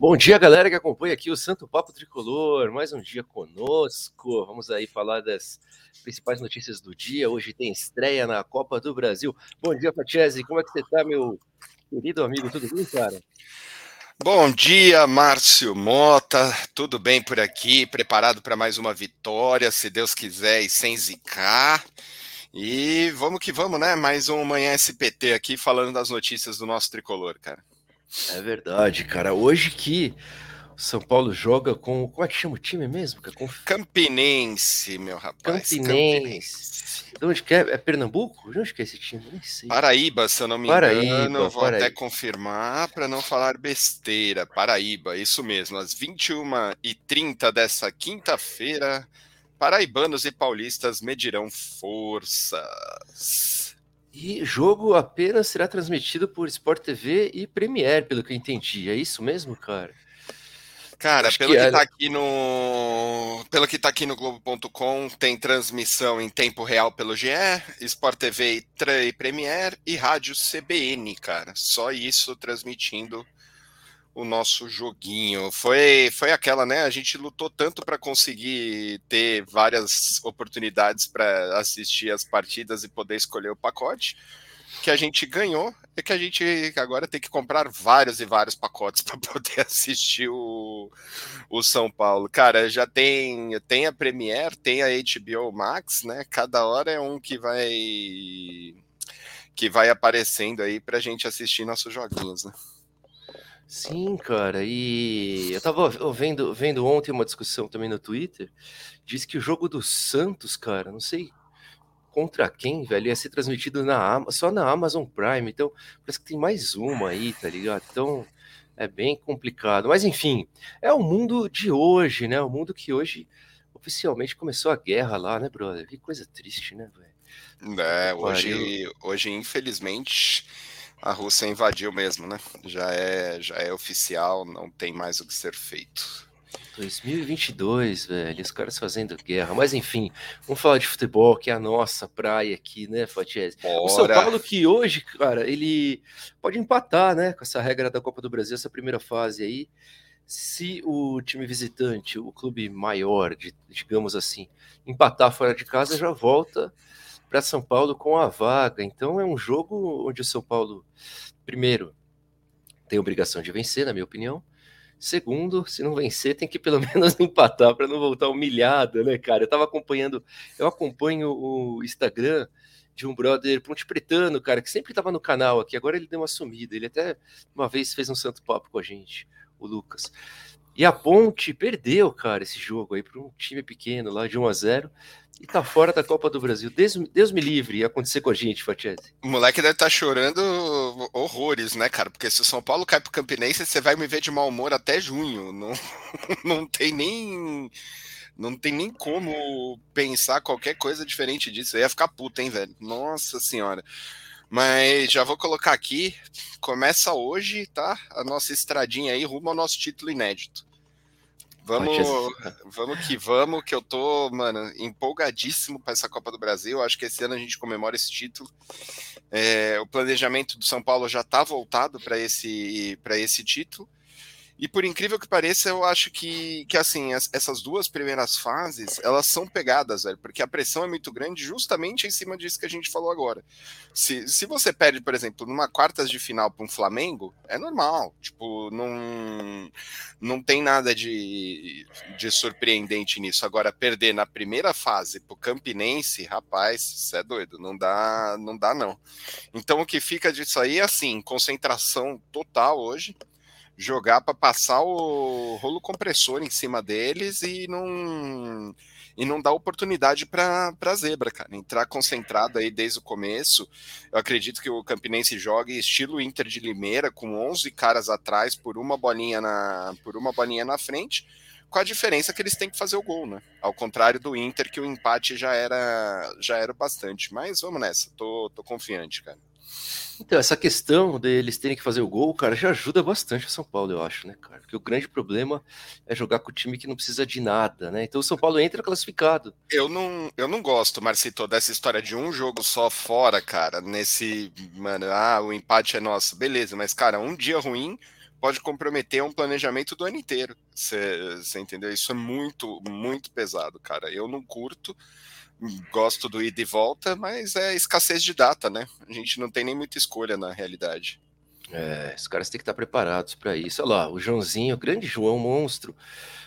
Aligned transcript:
Bom 0.00 0.16
dia, 0.16 0.38
galera 0.38 0.70
que 0.70 0.76
acompanha 0.76 1.12
aqui 1.12 1.28
o 1.28 1.36
Santo 1.36 1.66
Papo 1.66 1.92
Tricolor. 1.92 2.70
Mais 2.70 2.92
um 2.92 3.02
dia 3.02 3.24
conosco. 3.24 4.46
Vamos 4.46 4.70
aí 4.70 4.86
falar 4.86 5.22
das 5.22 5.58
principais 6.04 6.40
notícias 6.40 6.80
do 6.80 6.94
dia. 6.94 7.28
Hoje 7.28 7.52
tem 7.52 7.72
estreia 7.72 8.24
na 8.24 8.44
Copa 8.44 8.80
do 8.80 8.94
Brasil. 8.94 9.34
Bom 9.60 9.74
dia, 9.74 9.92
Patiese. 9.92 10.44
Como 10.44 10.60
é 10.60 10.62
que 10.62 10.70
você 10.70 10.84
tá, 10.88 11.02
meu 11.02 11.36
querido 11.90 12.22
amigo? 12.22 12.48
Tudo 12.48 12.72
bem, 12.72 12.84
cara? 12.84 13.20
Bom 14.22 14.52
dia, 14.52 15.04
Márcio 15.08 15.74
Mota. 15.74 16.56
Tudo 16.76 17.00
bem 17.00 17.20
por 17.20 17.40
aqui? 17.40 17.84
Preparado 17.84 18.40
para 18.40 18.54
mais 18.54 18.78
uma 18.78 18.94
vitória, 18.94 19.72
se 19.72 19.90
Deus 19.90 20.14
quiser, 20.14 20.62
e 20.62 20.70
sem 20.70 20.96
zicar. 20.96 21.84
E 22.54 23.10
vamos 23.16 23.40
que 23.40 23.50
vamos, 23.50 23.80
né? 23.80 23.96
Mais 23.96 24.28
um 24.28 24.44
Manhã 24.44 24.72
SPT 24.74 25.32
aqui 25.32 25.56
falando 25.56 25.92
das 25.92 26.08
notícias 26.08 26.56
do 26.56 26.66
nosso 26.66 26.88
tricolor, 26.88 27.36
cara. 27.40 27.64
É 28.30 28.40
verdade, 28.40 29.04
cara. 29.04 29.32
Hoje 29.34 29.70
que 29.70 30.14
o 30.76 30.80
São 30.80 31.00
Paulo 31.00 31.32
joga 31.32 31.74
com. 31.74 32.08
Como 32.08 32.24
é 32.24 32.28
que 32.28 32.34
chama 32.34 32.54
o 32.54 32.58
time 32.58 32.86
mesmo? 32.88 33.20
Com... 33.34 33.48
Campinense, 33.64 34.96
meu 34.98 35.18
rapaz. 35.18 35.70
Campinense. 35.70 36.16
Campinense. 36.16 36.78
De 37.18 37.26
onde 37.26 37.42
que 37.42 37.52
é? 37.52 37.58
É 37.58 37.76
Pernambuco? 37.76 38.52
De 38.52 38.60
onde 38.60 38.72
que 38.72 38.80
é 38.80 38.84
esse 38.84 38.96
time? 38.96 39.26
Nem 39.30 39.42
sei. 39.42 39.68
Paraíba, 39.68 40.28
se 40.28 40.42
eu 40.42 40.48
não 40.48 40.56
me 40.56 40.68
Paraíba, 40.68 41.02
engano. 41.02 41.50
Vou 41.50 41.62
Paraíba. 41.62 41.86
até 41.86 41.94
confirmar 41.94 42.88
para 42.92 43.08
não 43.08 43.20
falar 43.20 43.58
besteira. 43.58 44.46
Paraíba, 44.46 45.16
isso 45.16 45.42
mesmo. 45.42 45.76
Às 45.78 45.94
21h30 45.94 47.50
dessa 47.52 47.90
quinta-feira, 47.90 49.06
paraibanos 49.58 50.24
e 50.24 50.30
paulistas 50.30 51.00
medirão 51.00 51.50
forças. 51.50 52.62
E 54.12 54.44
jogo 54.44 54.94
apenas 54.94 55.48
será 55.48 55.68
transmitido 55.68 56.26
por 56.26 56.48
Sport 56.48 56.82
TV 56.82 57.30
e 57.34 57.46
Premiere, 57.46 58.06
pelo 58.06 58.22
que 58.22 58.32
eu 58.32 58.36
entendi. 58.36 58.88
É 58.90 58.94
isso 58.94 59.22
mesmo, 59.22 59.54
cara? 59.54 59.94
Cara, 60.98 61.28
Acho 61.28 61.38
pelo 61.38 61.52
que, 61.52 61.64
que 61.64 61.70
tá 61.70 61.80
aqui 61.80 62.08
no. 62.08 63.44
Pelo 63.50 63.68
que 63.68 63.78
tá 63.78 63.88
aqui 63.88 64.04
no 64.04 64.16
Globo.com, 64.16 65.08
tem 65.10 65.36
transmissão 65.36 66.20
em 66.20 66.28
tempo 66.28 66.64
real 66.64 66.90
pelo 66.90 67.14
GE, 67.14 67.28
Sport 67.82 68.18
TV 68.18 68.64
e 69.06 69.12
Premiere 69.12 69.78
e 69.86 69.94
rádio 69.94 70.34
CBN, 70.34 71.14
cara. 71.14 71.52
Só 71.54 71.92
isso 71.92 72.34
transmitindo 72.34 73.24
o 74.14 74.24
nosso 74.24 74.68
joguinho. 74.68 75.50
Foi, 75.50 76.10
foi 76.12 76.32
aquela, 76.32 76.66
né? 76.66 76.82
A 76.82 76.90
gente 76.90 77.16
lutou 77.16 77.48
tanto 77.48 77.84
para 77.84 77.98
conseguir 77.98 79.00
ter 79.08 79.44
várias 79.46 80.22
oportunidades 80.24 81.06
para 81.06 81.58
assistir 81.58 82.10
as 82.10 82.24
partidas 82.24 82.84
e 82.84 82.88
poder 82.88 83.16
escolher 83.16 83.50
o 83.50 83.56
pacote, 83.56 84.16
que 84.82 84.90
a 84.90 84.96
gente 84.96 85.26
ganhou 85.26 85.74
é 85.98 86.02
que 86.02 86.12
a 86.12 86.18
gente 86.18 86.72
agora 86.76 87.08
tem 87.08 87.20
que 87.20 87.28
comprar 87.28 87.68
vários 87.68 88.20
e 88.20 88.24
vários 88.24 88.54
pacotes 88.54 89.02
para 89.02 89.18
poder 89.18 89.60
assistir 89.60 90.28
o, 90.28 90.90
o 91.50 91.62
São 91.62 91.90
Paulo. 91.90 92.28
Cara, 92.28 92.68
já 92.70 92.86
tem, 92.86 93.58
tem 93.66 93.86
a 93.86 93.92
Premiere, 93.92 94.56
tem 94.56 94.82
a 94.82 94.86
HBO 94.88 95.52
Max, 95.52 96.04
né? 96.04 96.24
Cada 96.30 96.64
hora 96.66 96.90
é 96.90 97.00
um 97.00 97.18
que 97.18 97.38
vai 97.38 98.74
que 99.56 99.68
vai 99.68 99.90
aparecendo 99.90 100.62
aí 100.62 100.78
para 100.78 100.98
a 100.98 101.00
gente 101.00 101.26
assistir 101.26 101.64
nossos 101.64 101.92
joguinhos, 101.92 102.44
né? 102.44 102.52
Sim, 103.68 104.16
cara, 104.16 104.64
e 104.64 105.52
eu 105.52 105.60
tava 105.60 105.90
vendo, 106.10 106.54
vendo 106.54 106.86
ontem 106.86 107.12
uma 107.12 107.24
discussão 107.24 107.68
também 107.68 107.86
no 107.86 107.98
Twitter, 107.98 108.50
diz 109.04 109.26
que 109.26 109.36
o 109.36 109.40
jogo 109.42 109.68
do 109.68 109.82
Santos, 109.82 110.56
cara, 110.56 110.90
não 110.90 111.00
sei 111.00 111.30
contra 112.10 112.48
quem, 112.48 112.82
velho, 112.82 113.08
ia 113.08 113.14
ser 113.14 113.28
transmitido 113.28 113.84
na 113.84 114.24
só 114.30 114.50
na 114.50 114.68
Amazon 114.70 115.04
Prime, 115.04 115.50
então 115.50 115.70
parece 116.00 116.18
que 116.18 116.24
tem 116.24 116.38
mais 116.38 116.74
uma 116.74 117.10
aí, 117.10 117.34
tá 117.34 117.50
ligado? 117.50 117.82
Então 117.90 118.26
é 118.74 118.88
bem 118.88 119.14
complicado, 119.18 119.86
mas 119.86 120.02
enfim, 120.02 120.48
é 120.80 120.90
o 120.90 121.00
mundo 121.00 121.46
de 121.46 121.70
hoje, 121.70 122.26
né? 122.26 122.40
O 122.40 122.48
mundo 122.48 122.72
que 122.72 122.90
hoje 122.90 123.28
oficialmente 123.74 124.34
começou 124.34 124.72
a 124.72 124.76
guerra 124.76 125.18
lá, 125.18 125.38
né, 125.38 125.50
brother? 125.50 125.86
Que 125.86 125.98
coisa 125.98 126.26
triste, 126.32 126.74
né, 126.74 126.90
velho? 126.96 127.78
É, 127.80 128.14
hoje, 128.14 128.90
hoje 129.02 129.30
infelizmente 129.30 130.46
a 131.02 131.12
Rússia 131.12 131.46
invadiu 131.46 131.92
mesmo, 131.92 132.26
né? 132.26 132.38
Já 132.64 132.92
é, 132.92 133.40
já 133.40 133.56
é 133.56 133.72
oficial, 133.72 134.44
não 134.44 134.70
tem 134.70 134.92
mais 134.92 135.20
o 135.20 135.26
que 135.26 135.34
ser 135.34 135.54
feito. 135.54 136.28
2022, 136.76 138.06
velho, 138.06 138.40
os 138.40 138.50
caras 138.50 138.78
fazendo 138.78 139.16
guerra. 139.16 139.54
Mas 139.54 139.74
enfim, 139.74 140.10
vamos 140.46 140.60
falar 140.60 140.78
de 140.78 140.86
futebol, 140.86 141.36
que 141.36 141.50
é 141.50 141.54
a 141.54 141.58
nossa 141.58 142.08
praia 142.08 142.54
aqui, 142.54 142.88
né, 142.88 143.06
Fatiese? 143.06 143.56
O 143.64 143.88
São 143.88 144.06
Paulo 144.06 144.38
que 144.38 144.66
hoje, 144.66 145.00
cara, 145.00 145.48
ele 145.48 146.00
pode 146.40 146.58
empatar, 146.58 147.14
né, 147.14 147.32
com 147.32 147.42
essa 147.42 147.60
regra 147.60 147.90
da 147.90 148.00
Copa 148.00 148.22
do 148.22 148.30
Brasil, 148.30 148.54
essa 148.54 148.70
primeira 148.70 149.00
fase 149.00 149.42
aí. 149.42 149.68
Se 150.26 150.82
o 150.84 151.20
time 151.22 151.46
visitante, 151.46 152.18
o 152.18 152.30
clube 152.30 152.68
maior, 152.68 153.34
digamos 153.68 154.14
assim, 154.14 154.46
empatar 154.86 155.32
fora 155.32 155.54
de 155.54 155.64
casa, 155.64 155.96
já 155.96 156.10
volta 156.10 156.72
para 157.28 157.42
São 157.42 157.62
Paulo 157.62 157.94
com 157.94 158.16
a 158.16 158.28
vaga. 158.28 158.82
Então 158.82 159.20
é 159.20 159.24
um 159.24 159.36
jogo 159.36 160.08
onde 160.08 160.20
o 160.20 160.24
São 160.24 160.42
Paulo, 160.42 160.84
primeiro, 161.44 161.94
tem 162.88 162.98
obrigação 162.98 163.42
de 163.42 163.52
vencer, 163.52 163.86
na 163.86 163.92
minha 163.92 164.04
opinião. 164.04 164.42
Segundo, 164.98 165.64
se 165.66 165.82
não 165.82 165.94
vencer, 165.94 166.34
tem 166.34 166.48
que 166.48 166.58
pelo 166.58 166.80
menos 166.94 167.18
empatar 167.20 167.74
para 167.76 167.86
não 167.86 167.98
voltar 167.98 168.28
humilhado, 168.28 169.04
né, 169.04 169.16
cara? 169.18 169.44
Eu 169.44 169.48
tava 169.48 169.64
acompanhando, 169.64 170.24
eu 170.58 170.66
acompanho 170.66 171.30
o 171.30 171.84
Instagram 171.84 172.48
de 172.94 173.06
um 173.06 173.14
brother 173.14 173.62
ponte 173.62 173.86
pretano, 173.86 174.40
cara, 174.40 174.60
que 174.60 174.68
sempre 174.68 174.92
tava 174.92 175.12
no 175.12 175.20
canal 175.20 175.60
aqui. 175.60 175.76
Agora 175.76 175.96
ele 175.96 176.08
deu 176.08 176.20
uma 176.20 176.26
sumida. 176.26 176.74
Ele 176.74 176.86
até 176.86 177.16
uma 177.54 177.68
vez 177.68 177.94
fez 177.94 178.10
um 178.10 178.14
santo 178.14 178.42
papo 178.42 178.68
com 178.72 178.78
a 178.78 178.82
gente, 178.82 179.28
o 179.56 179.68
Lucas. 179.68 180.10
E 180.78 180.84
a 180.84 180.92
Ponte 180.92 181.52
perdeu, 181.52 182.12
cara, 182.12 182.44
esse 182.44 182.56
jogo 182.56 182.94
aí 182.94 183.02
para 183.02 183.20
um 183.20 183.32
time 183.36 183.64
pequeno 183.64 184.12
lá 184.12 184.28
de 184.28 184.38
1 184.38 184.46
a 184.46 184.52
0 184.52 184.90
e 185.40 185.44
tá 185.44 185.64
fora 185.64 185.92
da 185.92 186.04
Copa 186.04 186.30
do 186.30 186.40
Brasil. 186.40 186.70
Deus, 186.70 186.94
Deus 187.12 187.32
me 187.32 187.40
livre 187.40 187.82
acontecer 187.82 188.20
com 188.20 188.30
a 188.30 188.34
gente, 188.34 188.62
Fatiese. 188.62 189.12
O 189.20 189.26
moleque 189.26 189.60
deve 189.60 189.72
estar 189.72 189.86
tá 189.86 189.90
chorando 189.90 190.38
horrores, 191.12 191.74
né, 191.74 191.88
cara? 191.88 192.08
Porque 192.08 192.30
se 192.30 192.42
o 192.42 192.44
São 192.44 192.62
Paulo 192.62 192.86
cai 192.86 193.00
pro 193.00 193.10
Campinense, 193.10 193.66
você 193.66 193.80
vai 193.80 193.96
me 193.96 194.06
ver 194.06 194.20
de 194.20 194.30
mau 194.30 194.46
humor 194.46 194.72
até 194.72 195.00
junho. 195.00 195.52
Não, 195.52 195.72
não 196.44 196.64
tem 196.64 196.92
nem. 196.92 197.68
Não 198.36 198.56
tem 198.56 198.72
nem 198.72 198.92
como 198.92 199.80
pensar 199.92 200.40
qualquer 200.40 200.74
coisa 200.74 201.04
diferente 201.04 201.50
disso. 201.50 201.76
Eu 201.76 201.80
ia 201.80 201.88
ficar 201.88 202.06
puta, 202.06 202.40
hein, 202.40 202.50
velho? 202.50 202.76
Nossa 202.78 203.40
senhora. 203.40 203.82
Mas 204.48 205.10
já 205.10 205.24
vou 205.24 205.36
colocar 205.36 205.72
aqui. 205.72 206.14
Começa 206.60 207.12
hoje, 207.12 207.66
tá? 207.66 207.98
A 208.10 208.22
nossa 208.22 208.52
estradinha 208.52 209.12
aí 209.12 209.24
rumo 209.24 209.48
ao 209.48 209.56
nosso 209.56 209.76
título 209.76 210.08
inédito. 210.08 210.67
Vamos, 211.68 211.98
vamos 212.64 213.06
que 213.06 213.18
vamos, 213.18 213.62
que 213.62 213.74
eu 213.74 213.82
tô, 213.82 214.30
mano, 214.30 214.72
empolgadíssimo 214.78 215.78
para 215.78 215.92
essa 215.92 216.08
Copa 216.08 216.30
do 216.30 216.38
Brasil. 216.38 216.82
Acho 216.82 216.98
que 216.98 217.04
esse 217.04 217.22
ano 217.22 217.34
a 217.34 217.38
gente 217.38 217.58
comemora 217.58 217.94
esse 217.94 218.10
título. 218.10 218.50
É, 219.30 219.78
o 219.78 219.86
planejamento 219.86 220.58
do 220.58 220.64
São 220.64 220.82
Paulo 220.82 221.06
já 221.10 221.20
está 221.20 221.44
voltado 221.44 222.00
para 222.00 222.18
esse, 222.18 222.98
esse 223.10 223.44
título. 223.44 223.86
E 224.58 224.66
por 224.66 224.84
incrível 224.84 225.20
que 225.20 225.28
pareça, 225.28 225.68
eu 225.68 225.84
acho 225.84 226.10
que, 226.10 226.64
que 226.66 226.76
assim, 226.76 227.14
as, 227.14 227.30
essas 227.32 227.62
duas 227.62 227.86
primeiras 227.86 228.36
fases, 228.36 228.98
elas 229.04 229.24
são 229.26 229.46
pegadas, 229.46 230.02
velho, 230.02 230.18
porque 230.18 230.42
a 230.42 230.48
pressão 230.48 230.82
é 230.82 230.88
muito 230.88 231.12
grande 231.12 231.44
justamente 231.44 232.08
em 232.08 232.10
cima 232.10 232.36
disso 232.36 232.58
que 232.58 232.66
a 232.66 232.70
gente 232.70 232.90
falou 232.90 233.12
agora. 233.12 233.44
Se, 233.94 234.26
se 234.26 234.46
você 234.46 234.72
perde, 234.72 235.00
por 235.00 235.14
exemplo, 235.14 235.46
numa 235.46 235.68
quartas 235.68 236.10
de 236.10 236.18
final 236.18 236.50
para 236.50 236.64
um 236.64 236.68
Flamengo, 236.68 237.32
é 237.46 237.56
normal. 237.56 238.12
Tipo, 238.20 238.68
não, 238.72 239.70
não 240.20 240.42
tem 240.42 240.60
nada 240.60 240.92
de, 240.92 241.86
de 242.18 242.30
surpreendente 242.30 243.20
nisso. 243.20 243.46
Agora, 243.46 243.72
perder 243.72 244.12
na 244.12 244.26
primeira 244.26 244.74
fase 244.74 245.20
pro 245.20 245.36
Campinense, 245.36 246.24
rapaz, 246.24 246.82
isso 246.82 247.16
é 247.16 247.22
doido. 247.22 247.58
Não 247.58 247.76
dá, 247.76 248.36
não 248.40 248.58
dá, 248.58 248.74
não. 248.74 248.98
Então, 249.54 249.80
o 249.80 249.86
que 249.86 250.00
fica 250.00 250.32
disso 250.32 250.58
aí 250.58 250.78
é 250.78 250.82
assim, 250.82 251.22
concentração 251.22 252.20
total 252.32 252.80
hoje 252.80 253.14
jogar 253.78 254.20
para 254.20 254.34
passar 254.34 254.82
o 254.82 255.54
rolo 255.62 255.80
compressor 255.80 256.42
em 256.42 256.50
cima 256.50 256.82
deles 256.82 257.42
e 257.42 257.68
não 257.68 258.74
e 259.16 259.24
não 259.24 259.40
dar 259.40 259.52
oportunidade 259.52 260.26
para 260.26 260.72
a 260.80 260.94
zebra, 260.94 261.30
cara. 261.30 261.54
Entrar 261.54 261.86
concentrado 261.86 262.58
aí 262.58 262.70
desde 262.70 263.00
o 263.00 263.02
começo. 263.02 263.68
Eu 264.12 264.18
acredito 264.18 264.60
que 264.62 264.70
o 264.70 264.84
Campinense 264.84 265.36
jogue 265.38 265.78
estilo 265.78 266.20
Inter 266.20 266.46
de 266.46 266.60
Limeira, 266.60 267.10
com 267.10 267.34
11 267.50 267.70
caras 267.72 268.08
atrás 268.08 268.54
por 268.54 268.78
uma 268.78 268.96
bolinha 268.96 269.40
na 269.40 269.94
por 270.04 270.16
uma 270.16 270.32
bolinha 270.32 270.64
na 270.64 270.78
frente, 270.78 271.26
com 271.68 271.78
a 271.78 271.84
diferença 271.84 272.32
que 272.32 272.42
eles 272.42 272.56
têm 272.56 272.70
que 272.70 272.78
fazer 272.78 272.96
o 272.96 273.02
gol, 273.02 273.26
né? 273.26 273.42
Ao 273.60 273.72
contrário 273.72 274.20
do 274.20 274.36
Inter, 274.36 274.70
que 274.70 274.80
o 274.80 274.86
empate 274.86 275.36
já 275.36 275.52
era 275.52 276.32
já 276.40 276.56
era 276.56 276.72
bastante. 276.72 277.32
Mas 277.32 277.60
vamos 277.60 277.80
nessa, 277.80 278.10
tô, 278.16 278.50
tô 278.54 278.62
confiante, 278.62 279.22
cara. 279.22 279.38
Então, 280.20 280.38
essa 280.38 280.56
questão 280.56 281.18
deles 281.18 281.58
terem 281.58 281.76
que 281.76 281.82
fazer 281.82 282.00
o 282.00 282.08
gol, 282.08 282.34
cara, 282.34 282.56
já 282.56 282.70
ajuda 282.70 283.02
bastante 283.02 283.46
o 283.46 283.50
São 283.50 283.64
Paulo, 283.64 283.92
eu 283.92 284.02
acho, 284.02 284.26
né, 284.26 284.34
cara? 284.40 284.60
Porque 284.60 284.76
o 284.76 284.80
grande 284.80 285.08
problema 285.08 285.62
é 286.06 286.14
jogar 286.14 286.40
com 286.40 286.50
o 286.50 286.54
time 286.54 286.76
que 286.76 286.86
não 286.86 286.96
precisa 286.96 287.24
de 287.24 287.40
nada, 287.40 287.90
né? 287.90 288.04
Então 288.04 288.20
o 288.20 288.24
São 288.24 288.36
Paulo 288.36 288.58
entra 288.58 288.82
classificado. 288.82 289.54
Eu 289.70 289.88
não, 289.88 290.30
eu 290.36 290.48
não 290.48 290.60
gosto, 290.60 291.02
Marcito, 291.02 291.46
dessa 291.46 291.70
história 291.70 292.02
de 292.02 292.16
um 292.16 292.32
jogo 292.32 292.62
só 292.62 292.90
fora, 292.90 293.40
cara, 293.40 293.80
nesse, 293.80 294.52
mano, 294.74 295.06
ah, 295.06 295.40
o 295.40 295.52
empate 295.52 295.96
é 295.96 296.00
nosso, 296.00 296.36
beleza, 296.36 296.74
mas, 296.74 296.92
cara, 296.92 297.20
um 297.20 297.36
dia 297.36 297.58
ruim 297.58 297.98
pode 298.40 298.60
comprometer 298.60 299.22
um 299.22 299.32
planejamento 299.32 299.96
do 299.96 300.04
ano 300.04 300.16
inteiro. 300.16 300.56
Você 300.74 301.58
entendeu? 301.58 301.92
Isso 301.92 302.12
é 302.12 302.14
muito, 302.14 302.80
muito 302.88 303.30
pesado, 303.30 303.80
cara. 303.80 304.12
Eu 304.12 304.28
não 304.28 304.42
curto, 304.42 304.96
gosto 305.90 306.28
do 306.28 306.42
ida 306.42 306.60
e 306.60 306.64
volta, 306.64 307.16
mas 307.16 307.56
é 307.56 307.74
escassez 307.74 308.22
de 308.22 308.34
data, 308.34 308.70
né? 308.70 308.86
A 309.08 309.12
gente 309.12 309.40
não 309.40 309.50
tem 309.50 309.64
nem 309.64 309.74
muita 309.74 309.98
escolha 309.98 310.36
na 310.36 310.52
realidade. 310.52 311.20
É, 311.70 312.14
os 312.16 312.26
caras 312.26 312.48
têm 312.48 312.58
que 312.58 312.62
estar 312.62 312.74
preparados 312.74 313.34
para 313.34 313.56
isso. 313.56 313.82
Olha 313.82 313.88
lá, 313.90 314.10
o 314.10 314.18
Joãozinho, 314.18 314.74
o 314.74 314.78
grande 314.78 315.06
João 315.06 315.38
Monstro, 315.38 315.94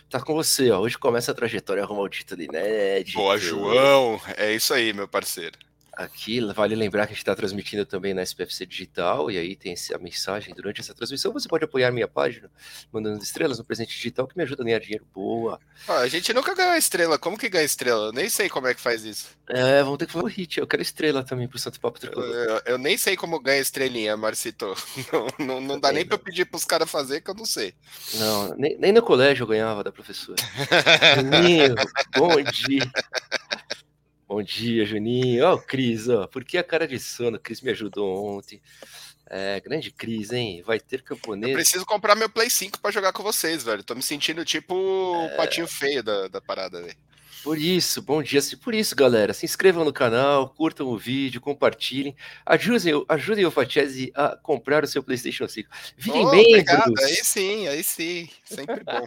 tá 0.09 0.19
com 0.19 0.33
você, 0.33 0.71
ó. 0.71 0.79
Hoje 0.79 0.97
começa 0.97 1.31
a 1.31 1.35
trajetória 1.35 1.83
ao 1.83 2.09
título 2.09 2.41
inédito. 2.41 3.17
Boa, 3.17 3.37
João! 3.37 4.19
É 4.37 4.53
isso 4.53 4.73
aí, 4.73 4.93
meu 4.93 5.07
parceiro. 5.07 5.57
Aqui 5.93 6.39
vale 6.53 6.73
lembrar 6.73 7.05
que 7.05 7.11
a 7.11 7.13
gente 7.13 7.21
está 7.21 7.35
transmitindo 7.35 7.85
também 7.85 8.13
na 8.13 8.23
SPFC 8.23 8.65
Digital, 8.65 9.29
e 9.29 9.37
aí 9.37 9.55
tem 9.57 9.75
a 9.93 9.97
mensagem 9.97 10.53
durante 10.55 10.79
essa 10.79 10.93
transmissão. 10.93 11.33
Você 11.33 11.49
pode 11.49 11.65
apoiar 11.65 11.91
minha 11.91 12.07
página, 12.07 12.49
mandando 12.91 13.21
estrelas 13.21 13.57
no 13.57 13.65
presente 13.65 13.95
digital, 13.95 14.25
que 14.25 14.37
me 14.37 14.43
ajuda 14.43 14.63
a 14.63 14.65
ganhar 14.65 14.79
dinheiro. 14.79 15.05
Boa. 15.13 15.59
Ah, 15.87 15.99
a 15.99 16.07
gente 16.07 16.33
nunca 16.33 16.55
ganhou 16.55 16.75
estrela. 16.75 17.19
Como 17.19 17.37
que 17.37 17.49
ganha 17.49 17.65
estrela? 17.65 18.07
Eu 18.07 18.13
nem 18.13 18.29
sei 18.29 18.47
como 18.47 18.67
é 18.67 18.73
que 18.73 18.79
faz 18.79 19.03
isso. 19.03 19.29
É, 19.49 19.83
vamos 19.83 19.97
ter 19.97 20.05
que 20.05 20.13
falar 20.13 20.25
o 20.25 20.27
hit. 20.27 20.59
Eu 20.59 20.67
quero 20.67 20.81
estrela 20.81 21.23
também 21.23 21.47
pro 21.47 21.59
Santo 21.59 21.79
Papo 21.79 21.99
Tricolor. 21.99 22.29
Eu, 22.29 22.61
eu, 22.65 22.77
nem 22.77 22.97
sei 22.97 23.17
como 23.17 23.39
ganha 23.39 23.61
estrelinha, 23.61 24.15
Marcito. 24.15 24.73
Não, 25.11 25.45
não, 25.45 25.61
não 25.61 25.79
dá 25.79 25.91
nem 25.91 26.05
para 26.05 26.17
pedir 26.17 26.45
para 26.45 26.57
os 26.57 26.63
caras 26.63 26.89
fazer, 26.89 27.21
que 27.21 27.29
eu 27.29 27.33
não 27.33 27.45
sei. 27.45 27.73
Não, 28.15 28.55
nem, 28.55 28.77
nem 28.77 28.91
no 28.91 29.01
colégio 29.01 29.43
eu 29.43 29.47
ganhava 29.47 29.83
da 29.83 29.91
professora. 29.91 30.37
Menino, 31.23 31.75
bom 32.15 32.41
dia. 32.41 32.89
Bom 34.31 34.41
dia, 34.41 34.85
Juninho. 34.85 35.43
Ó, 35.43 35.55
oh, 35.55 35.57
Cris, 35.59 36.07
ó. 36.07 36.25
Por 36.25 36.45
que 36.45 36.57
a 36.57 36.63
cara 36.63 36.87
de 36.87 36.97
sono? 36.97 37.37
Cris 37.37 37.59
me 37.59 37.69
ajudou 37.71 38.37
ontem. 38.37 38.61
É, 39.29 39.59
grande 39.59 39.91
Cris, 39.91 40.31
hein? 40.31 40.63
Vai 40.65 40.79
ter 40.79 41.01
camponês. 41.01 41.51
Eu 41.51 41.57
preciso 41.57 41.85
comprar 41.85 42.15
meu 42.15 42.29
Play 42.29 42.49
5 42.49 42.79
para 42.79 42.91
jogar 42.91 43.11
com 43.11 43.21
vocês, 43.23 43.61
velho. 43.61 43.83
Tô 43.83 43.93
me 43.93 44.01
sentindo 44.01 44.45
tipo 44.45 44.73
o 44.73 45.25
é... 45.25 45.35
patinho 45.35 45.67
feio 45.67 46.01
da, 46.01 46.29
da 46.29 46.39
parada, 46.39 46.81
velho. 46.81 46.95
Por 47.43 47.57
isso, 47.57 48.01
bom 48.01 48.23
dia. 48.23 48.39
Por 48.63 48.73
isso, 48.73 48.95
galera, 48.95 49.33
se 49.33 49.45
inscrevam 49.45 49.83
no 49.83 49.91
canal, 49.91 50.47
curtam 50.47 50.87
o 50.87 50.97
vídeo, 50.97 51.41
compartilhem, 51.41 52.15
ajudem, 52.45 53.05
ajudem 53.09 53.45
o 53.45 53.51
Fatiese 53.51 54.13
a 54.15 54.37
comprar 54.37 54.85
o 54.85 54.87
seu 54.87 55.03
PlayStation 55.03 55.45
5. 55.45 55.69
Virem 55.97 56.25
oh, 56.25 56.31
membros. 56.31 56.53
Obrigado. 56.53 56.93
Aí 56.99 57.15
sim, 57.15 57.67
aí 57.67 57.83
sim. 57.83 58.29
Sempre 58.45 58.81
bom. 58.81 59.05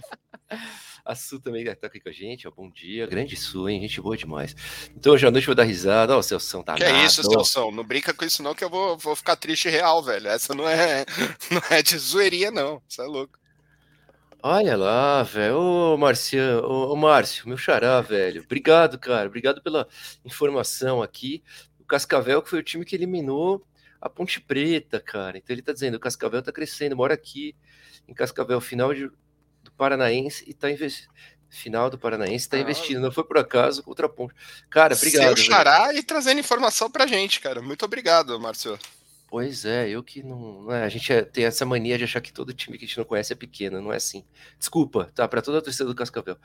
A 1.04 1.14
Su 1.14 1.38
também 1.38 1.62
tá 1.66 1.86
aqui 1.86 2.00
com 2.00 2.08
a 2.08 2.12
gente, 2.12 2.48
ó. 2.48 2.50
Bom 2.50 2.70
dia, 2.70 3.06
grande 3.06 3.36
Su, 3.36 3.68
hein? 3.68 3.78
Gente 3.82 4.00
boa 4.00 4.16
demais. 4.16 4.56
Então, 4.96 5.12
hoje 5.12 5.26
à 5.26 5.30
noite 5.30 5.44
eu 5.44 5.48
vou 5.48 5.54
dar 5.54 5.64
risada. 5.64 6.16
Ó, 6.16 6.18
o 6.18 6.22
Celção 6.22 6.62
tá 6.62 6.76
Que 6.76 6.84
é 6.84 7.04
isso, 7.04 7.22
Celção? 7.22 7.70
Não 7.70 7.84
brinca 7.84 8.14
com 8.14 8.24
isso, 8.24 8.42
não, 8.42 8.54
que 8.54 8.64
eu 8.64 8.70
vou, 8.70 8.96
vou 8.96 9.14
ficar 9.14 9.36
triste 9.36 9.68
real, 9.68 10.02
velho. 10.02 10.28
Essa 10.28 10.54
não 10.54 10.66
é, 10.66 11.04
não 11.50 11.60
é 11.70 11.82
de 11.82 11.98
zoeirinha, 11.98 12.50
não. 12.50 12.80
Isso 12.88 13.02
é 13.02 13.04
louco. 13.04 13.38
Olha 14.42 14.78
lá, 14.78 15.22
velho. 15.22 15.58
Ô, 15.58 15.96
Marciano, 15.98 16.66
ô, 16.66 16.92
ô, 16.94 16.96
Márcio, 16.96 17.46
meu 17.46 17.58
xará, 17.58 18.00
velho. 18.00 18.42
Obrigado, 18.42 18.98
cara. 18.98 19.28
Obrigado 19.28 19.60
pela 19.60 19.86
informação 20.24 21.02
aqui. 21.02 21.42
O 21.78 21.84
Cascavel, 21.84 22.40
que 22.40 22.48
foi 22.48 22.60
o 22.60 22.62
time 22.62 22.82
que 22.82 22.96
eliminou 22.96 23.62
a 24.00 24.08
Ponte 24.08 24.40
Preta, 24.40 24.98
cara. 25.00 25.36
Então 25.36 25.54
ele 25.54 25.60
tá 25.60 25.74
dizendo, 25.74 25.96
o 25.96 26.00
Cascavel 26.00 26.42
tá 26.42 26.50
crescendo, 26.50 26.96
mora 26.96 27.12
aqui 27.12 27.54
em 28.08 28.14
Cascavel, 28.14 28.60
final 28.60 28.94
de, 28.94 29.10
Paranaense 29.76 30.44
e 30.46 30.50
está 30.50 30.70
investindo. 30.70 31.08
Final 31.54 31.88
do 31.88 31.96
Paranaense 31.96 32.46
está 32.46 32.56
ah, 32.56 32.60
investindo, 32.60 33.00
não 33.00 33.12
foi 33.12 33.22
por 33.22 33.38
acaso 33.38 33.80
contra 33.84 34.06
a 34.06 34.08
ponte. 34.08 34.34
Cara, 34.68 34.94
obrigado. 34.94 35.36
Seu 35.36 35.36
xará 35.36 35.86
velho. 35.86 35.98
e 35.98 36.02
trazendo 36.02 36.40
informação 36.40 36.90
pra 36.90 37.06
gente, 37.06 37.40
cara. 37.40 37.62
Muito 37.62 37.84
obrigado, 37.84 38.38
Márcio. 38.40 38.76
Pois 39.26 39.64
é, 39.64 39.88
eu 39.88 40.00
que 40.00 40.22
não. 40.22 40.70
É, 40.70 40.84
a 40.84 40.88
gente 40.88 41.12
é, 41.12 41.22
tem 41.22 41.44
essa 41.44 41.66
mania 41.66 41.98
de 41.98 42.04
achar 42.04 42.20
que 42.20 42.32
todo 42.32 42.52
time 42.52 42.78
que 42.78 42.84
a 42.84 42.86
gente 42.86 42.98
não 42.98 43.04
conhece 43.04 43.32
é 43.32 43.36
pequeno, 43.36 43.80
não 43.80 43.92
é 43.92 43.96
assim. 43.96 44.24
Desculpa, 44.58 45.10
tá? 45.12 45.26
Para 45.26 45.42
toda 45.42 45.58
a 45.58 45.60
torcida 45.60 45.86
do 45.86 45.94
Cascavel. 45.94 46.36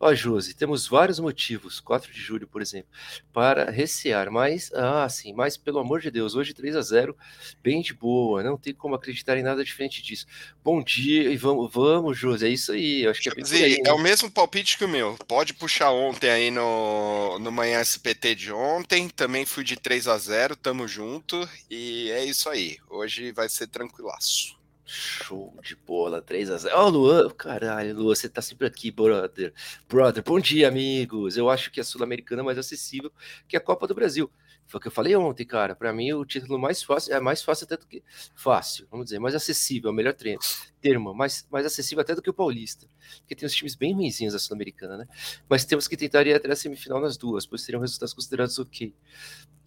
Ó, 0.00 0.14
Josi, 0.14 0.54
temos 0.54 0.88
vários 0.88 1.18
motivos, 1.18 1.78
4 1.78 2.10
de 2.10 2.18
julho, 2.18 2.46
por 2.46 2.62
exemplo, 2.62 2.88
para 3.34 3.70
recear, 3.70 4.30
mas, 4.30 4.72
ah, 4.72 5.06
sim, 5.10 5.34
mas 5.34 5.58
pelo 5.58 5.78
amor 5.78 6.00
de 6.00 6.10
Deus, 6.10 6.34
hoje 6.34 6.54
3 6.54 6.76
a 6.76 6.80
0 6.80 7.14
bem 7.62 7.82
de 7.82 7.92
boa, 7.92 8.42
não 8.42 8.56
tem 8.56 8.72
como 8.72 8.94
acreditar 8.94 9.36
em 9.36 9.42
nada 9.42 9.62
diferente 9.62 10.02
disso. 10.02 10.26
Bom 10.64 10.82
dia 10.82 11.30
e 11.30 11.36
vamos, 11.36 11.70
vamos, 11.70 12.16
Josi, 12.16 12.46
é 12.46 12.48
isso 12.48 12.72
aí. 12.72 13.02
Eu 13.02 13.10
acho 13.10 13.20
que 13.20 13.28
é, 13.28 13.32
Josi, 13.36 13.62
aí, 13.62 13.72
né? 13.72 13.90
é 13.90 13.92
o 13.92 13.98
mesmo 13.98 14.30
palpite 14.30 14.78
que 14.78 14.86
o 14.86 14.88
meu. 14.88 15.18
Pode 15.26 15.52
puxar 15.52 15.90
ontem 15.90 16.30
aí 16.30 16.50
no, 16.50 17.38
no 17.38 17.52
Manhã 17.52 17.82
SPT 17.82 18.34
de 18.34 18.52
ontem, 18.52 19.08
também 19.10 19.44
fui 19.44 19.64
de 19.64 19.76
3 19.76 20.08
a 20.08 20.16
0 20.16 20.56
tamo 20.56 20.88
junto, 20.88 21.46
e 21.70 22.10
é 22.10 22.24
isso 22.24 22.37
isso 22.38 22.48
aí. 22.48 22.78
Hoje 22.88 23.32
vai 23.32 23.48
ser 23.48 23.66
tranquilaço. 23.66 24.56
Show 24.86 25.52
de 25.62 25.74
bola, 25.74 26.22
3 26.22 26.50
a 26.50 26.56
0 26.56 26.74
Ó, 26.76 26.86
oh, 26.86 26.88
Luan, 26.88 27.30
caralho, 27.30 27.94
Luan, 27.94 28.14
você 28.14 28.28
tá 28.28 28.40
sempre 28.40 28.66
aqui, 28.66 28.92
brother. 28.92 29.52
Brother, 29.88 30.22
bom 30.22 30.38
dia, 30.38 30.68
amigos. 30.68 31.36
Eu 31.36 31.50
acho 31.50 31.70
que 31.70 31.80
a 31.80 31.84
Sul-Americana 31.84 32.40
é 32.40 32.44
mais 32.44 32.56
acessível 32.56 33.12
que 33.48 33.56
a 33.56 33.60
Copa 33.60 33.88
do 33.88 33.94
Brasil. 33.94 34.30
Foi 34.66 34.78
o 34.78 34.80
que 34.80 34.86
eu 34.86 34.92
falei 34.92 35.16
ontem, 35.16 35.44
cara. 35.44 35.74
Para 35.74 35.92
mim, 35.92 36.12
o 36.12 36.24
título 36.24 36.58
mais 36.60 36.80
fácil 36.80 37.12
é 37.12 37.18
mais 37.18 37.42
fácil 37.42 37.64
até 37.64 37.76
do 37.76 37.86
que 37.86 38.04
fácil, 38.36 38.86
vamos 38.88 39.06
dizer, 39.06 39.18
mais 39.18 39.34
acessível, 39.34 39.90
é 39.90 39.92
o 39.92 39.96
melhor 39.96 40.14
treino, 40.14 40.38
termo, 40.80 41.12
mais, 41.12 41.46
mais 41.50 41.66
acessível 41.66 42.02
até 42.02 42.14
do 42.14 42.22
que 42.22 42.30
o 42.30 42.34
Paulista, 42.34 42.86
porque 43.20 43.34
tem 43.34 43.46
os 43.46 43.54
times 43.54 43.74
bem 43.74 43.94
ruinzinhos 43.94 44.34
da 44.34 44.38
Sul-Americana, 44.38 44.98
né? 44.98 45.08
Mas 45.48 45.64
temos 45.64 45.88
que 45.88 45.96
tentar 45.96 46.26
ir 46.26 46.34
até 46.34 46.50
a 46.50 46.56
semifinal 46.56 47.00
nas 47.00 47.16
duas, 47.16 47.46
pois 47.46 47.62
seriam 47.62 47.80
resultados 47.80 48.14
considerados 48.14 48.58
ok. 48.58 48.94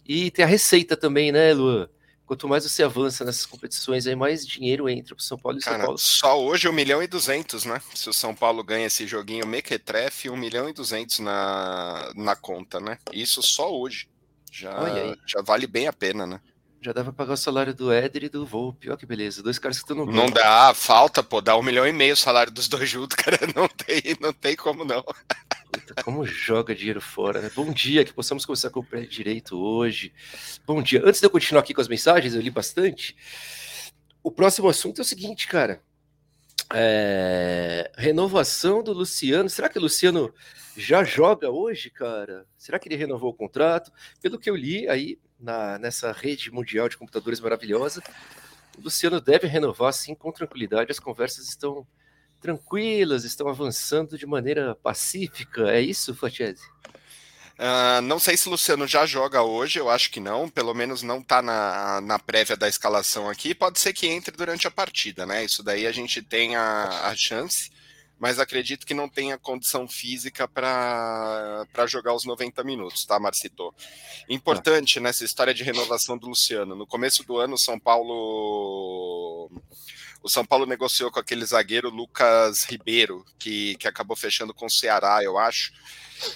E 0.06 0.30
tem 0.30 0.44
a 0.44 0.48
receita 0.48 0.96
também, 0.96 1.30
né, 1.30 1.52
Luan? 1.52 1.88
Quanto 2.26 2.48
mais 2.48 2.64
você 2.64 2.82
avança 2.82 3.24
nessas 3.24 3.46
competições, 3.46 4.06
aí 4.06 4.14
mais 4.14 4.46
dinheiro 4.46 4.88
entra 4.88 5.14
para 5.14 5.24
São 5.24 5.38
Paulo 5.38 5.58
e 5.58 5.62
Cara, 5.62 5.76
São 5.76 5.84
Paulo. 5.84 5.98
Só 5.98 6.42
hoje 6.42 6.68
1 6.68 6.72
milhão 6.72 7.02
e 7.02 7.06
200, 7.06 7.64
né? 7.64 7.80
Se 7.94 8.08
o 8.08 8.12
São 8.12 8.34
Paulo 8.34 8.62
ganha 8.62 8.86
esse 8.86 9.06
joguinho 9.06 9.46
mequetrefe, 9.46 10.30
1 10.30 10.36
milhão 10.36 10.68
e 10.68 10.72
200 10.72 11.18
na, 11.20 12.12
na 12.14 12.36
conta, 12.36 12.80
né? 12.80 12.98
Isso 13.12 13.42
só 13.42 13.72
hoje. 13.72 14.08
Já, 14.50 14.76
já 15.26 15.40
vale 15.40 15.66
bem 15.66 15.88
a 15.88 15.92
pena, 15.92 16.26
né? 16.26 16.40
Já 16.82 16.92
dá 16.92 17.04
pra 17.04 17.12
pagar 17.12 17.34
o 17.34 17.36
salário 17.36 17.72
do 17.72 17.92
Éder 17.92 18.24
e 18.24 18.28
do 18.28 18.44
Volpe. 18.44 18.88
Olha 18.88 18.98
que 18.98 19.06
beleza. 19.06 19.40
Dois 19.40 19.56
caras 19.56 19.78
que 19.78 19.84
estão 19.84 20.04
no 20.04 20.12
Não 20.12 20.26
dá, 20.26 20.74
falta, 20.74 21.22
pô. 21.22 21.40
Dá 21.40 21.56
um 21.56 21.62
milhão 21.62 21.86
e 21.86 21.92
meio 21.92 22.14
o 22.14 22.16
salário 22.16 22.52
dos 22.52 22.66
dois 22.66 22.90
juntos, 22.90 23.14
cara. 23.16 23.38
Não 23.54 23.68
tem, 23.68 24.02
não 24.20 24.32
tem 24.32 24.56
como 24.56 24.84
não. 24.84 25.04
Puta, 25.72 26.02
como 26.04 26.26
joga 26.26 26.74
dinheiro 26.74 27.00
fora, 27.00 27.40
né? 27.40 27.50
Bom 27.56 27.72
dia, 27.72 28.04
que 28.04 28.12
possamos 28.12 28.44
começar 28.44 28.68
com 28.68 28.80
o 28.80 28.84
pé 28.84 29.00
direito 29.00 29.58
hoje. 29.58 30.12
Bom 30.66 30.82
dia. 30.82 31.00
Antes 31.02 31.18
de 31.18 31.26
eu 31.26 31.30
continuar 31.30 31.62
aqui 31.62 31.72
com 31.72 31.80
as 31.80 31.88
mensagens, 31.88 32.34
eu 32.34 32.42
li 32.42 32.50
bastante. 32.50 33.16
O 34.22 34.30
próximo 34.30 34.68
assunto 34.68 35.00
é 35.00 35.02
o 35.02 35.04
seguinte, 35.04 35.48
cara. 35.48 35.82
É... 36.74 37.90
Renovação 37.96 38.82
do 38.82 38.92
Luciano. 38.92 39.48
Será 39.48 39.70
que 39.70 39.78
o 39.78 39.82
Luciano 39.82 40.32
já 40.76 41.02
joga 41.04 41.50
hoje, 41.50 41.88
cara? 41.88 42.46
Será 42.58 42.78
que 42.78 42.86
ele 42.86 42.96
renovou 42.96 43.30
o 43.30 43.34
contrato? 43.34 43.90
Pelo 44.20 44.38
que 44.38 44.50
eu 44.50 44.54
li 44.54 44.86
aí 44.88 45.18
na, 45.40 45.78
nessa 45.78 46.12
rede 46.12 46.50
mundial 46.50 46.86
de 46.86 46.98
computadores 46.98 47.40
maravilhosa, 47.40 48.02
o 48.78 48.82
Luciano 48.82 49.22
deve 49.22 49.46
renovar 49.46 49.94
sim 49.94 50.14
com 50.14 50.30
tranquilidade. 50.30 50.92
As 50.92 51.00
conversas 51.00 51.48
estão 51.48 51.86
tranquilas, 52.42 53.24
estão 53.24 53.48
avançando 53.48 54.18
de 54.18 54.26
maneira 54.26 54.74
pacífica. 54.74 55.70
É 55.70 55.80
isso, 55.80 56.14
Fatiese? 56.14 56.62
Uh, 57.52 58.02
não 58.02 58.18
sei 58.18 58.36
se 58.36 58.48
o 58.48 58.50
Luciano 58.50 58.88
já 58.88 59.06
joga 59.06 59.42
hoje, 59.42 59.78
eu 59.78 59.88
acho 59.88 60.10
que 60.10 60.18
não, 60.18 60.48
pelo 60.48 60.74
menos 60.74 61.02
não 61.02 61.20
está 61.20 61.40
na, 61.40 62.00
na 62.00 62.18
prévia 62.18 62.56
da 62.56 62.68
escalação 62.68 63.30
aqui. 63.30 63.54
Pode 63.54 63.78
ser 63.78 63.92
que 63.92 64.08
entre 64.08 64.36
durante 64.36 64.66
a 64.66 64.70
partida, 64.70 65.24
né? 65.24 65.44
Isso 65.44 65.62
daí 65.62 65.86
a 65.86 65.92
gente 65.92 66.20
tem 66.20 66.56
a, 66.56 67.08
a 67.08 67.14
chance, 67.14 67.70
mas 68.18 68.40
acredito 68.40 68.84
que 68.84 68.94
não 68.94 69.08
tenha 69.08 69.38
condição 69.38 69.86
física 69.86 70.48
para 70.48 71.64
jogar 71.86 72.14
os 72.14 72.24
90 72.24 72.64
minutos, 72.64 73.04
tá, 73.04 73.20
Marcito? 73.20 73.72
Importante 74.28 74.98
ah. 74.98 75.02
nessa 75.02 75.24
história 75.24 75.54
de 75.54 75.62
renovação 75.62 76.18
do 76.18 76.28
Luciano. 76.28 76.74
No 76.74 76.86
começo 76.86 77.22
do 77.22 77.36
ano, 77.36 77.56
São 77.56 77.78
Paulo 77.78 79.48
o 80.22 80.28
São 80.28 80.44
Paulo 80.44 80.66
negociou 80.66 81.10
com 81.10 81.18
aquele 81.18 81.44
zagueiro 81.44 81.90
Lucas 81.90 82.64
Ribeiro, 82.64 83.24
que, 83.38 83.74
que 83.76 83.88
acabou 83.88 84.16
fechando 84.16 84.54
com 84.54 84.66
o 84.66 84.70
Ceará, 84.70 85.22
eu 85.22 85.36
acho. 85.36 85.72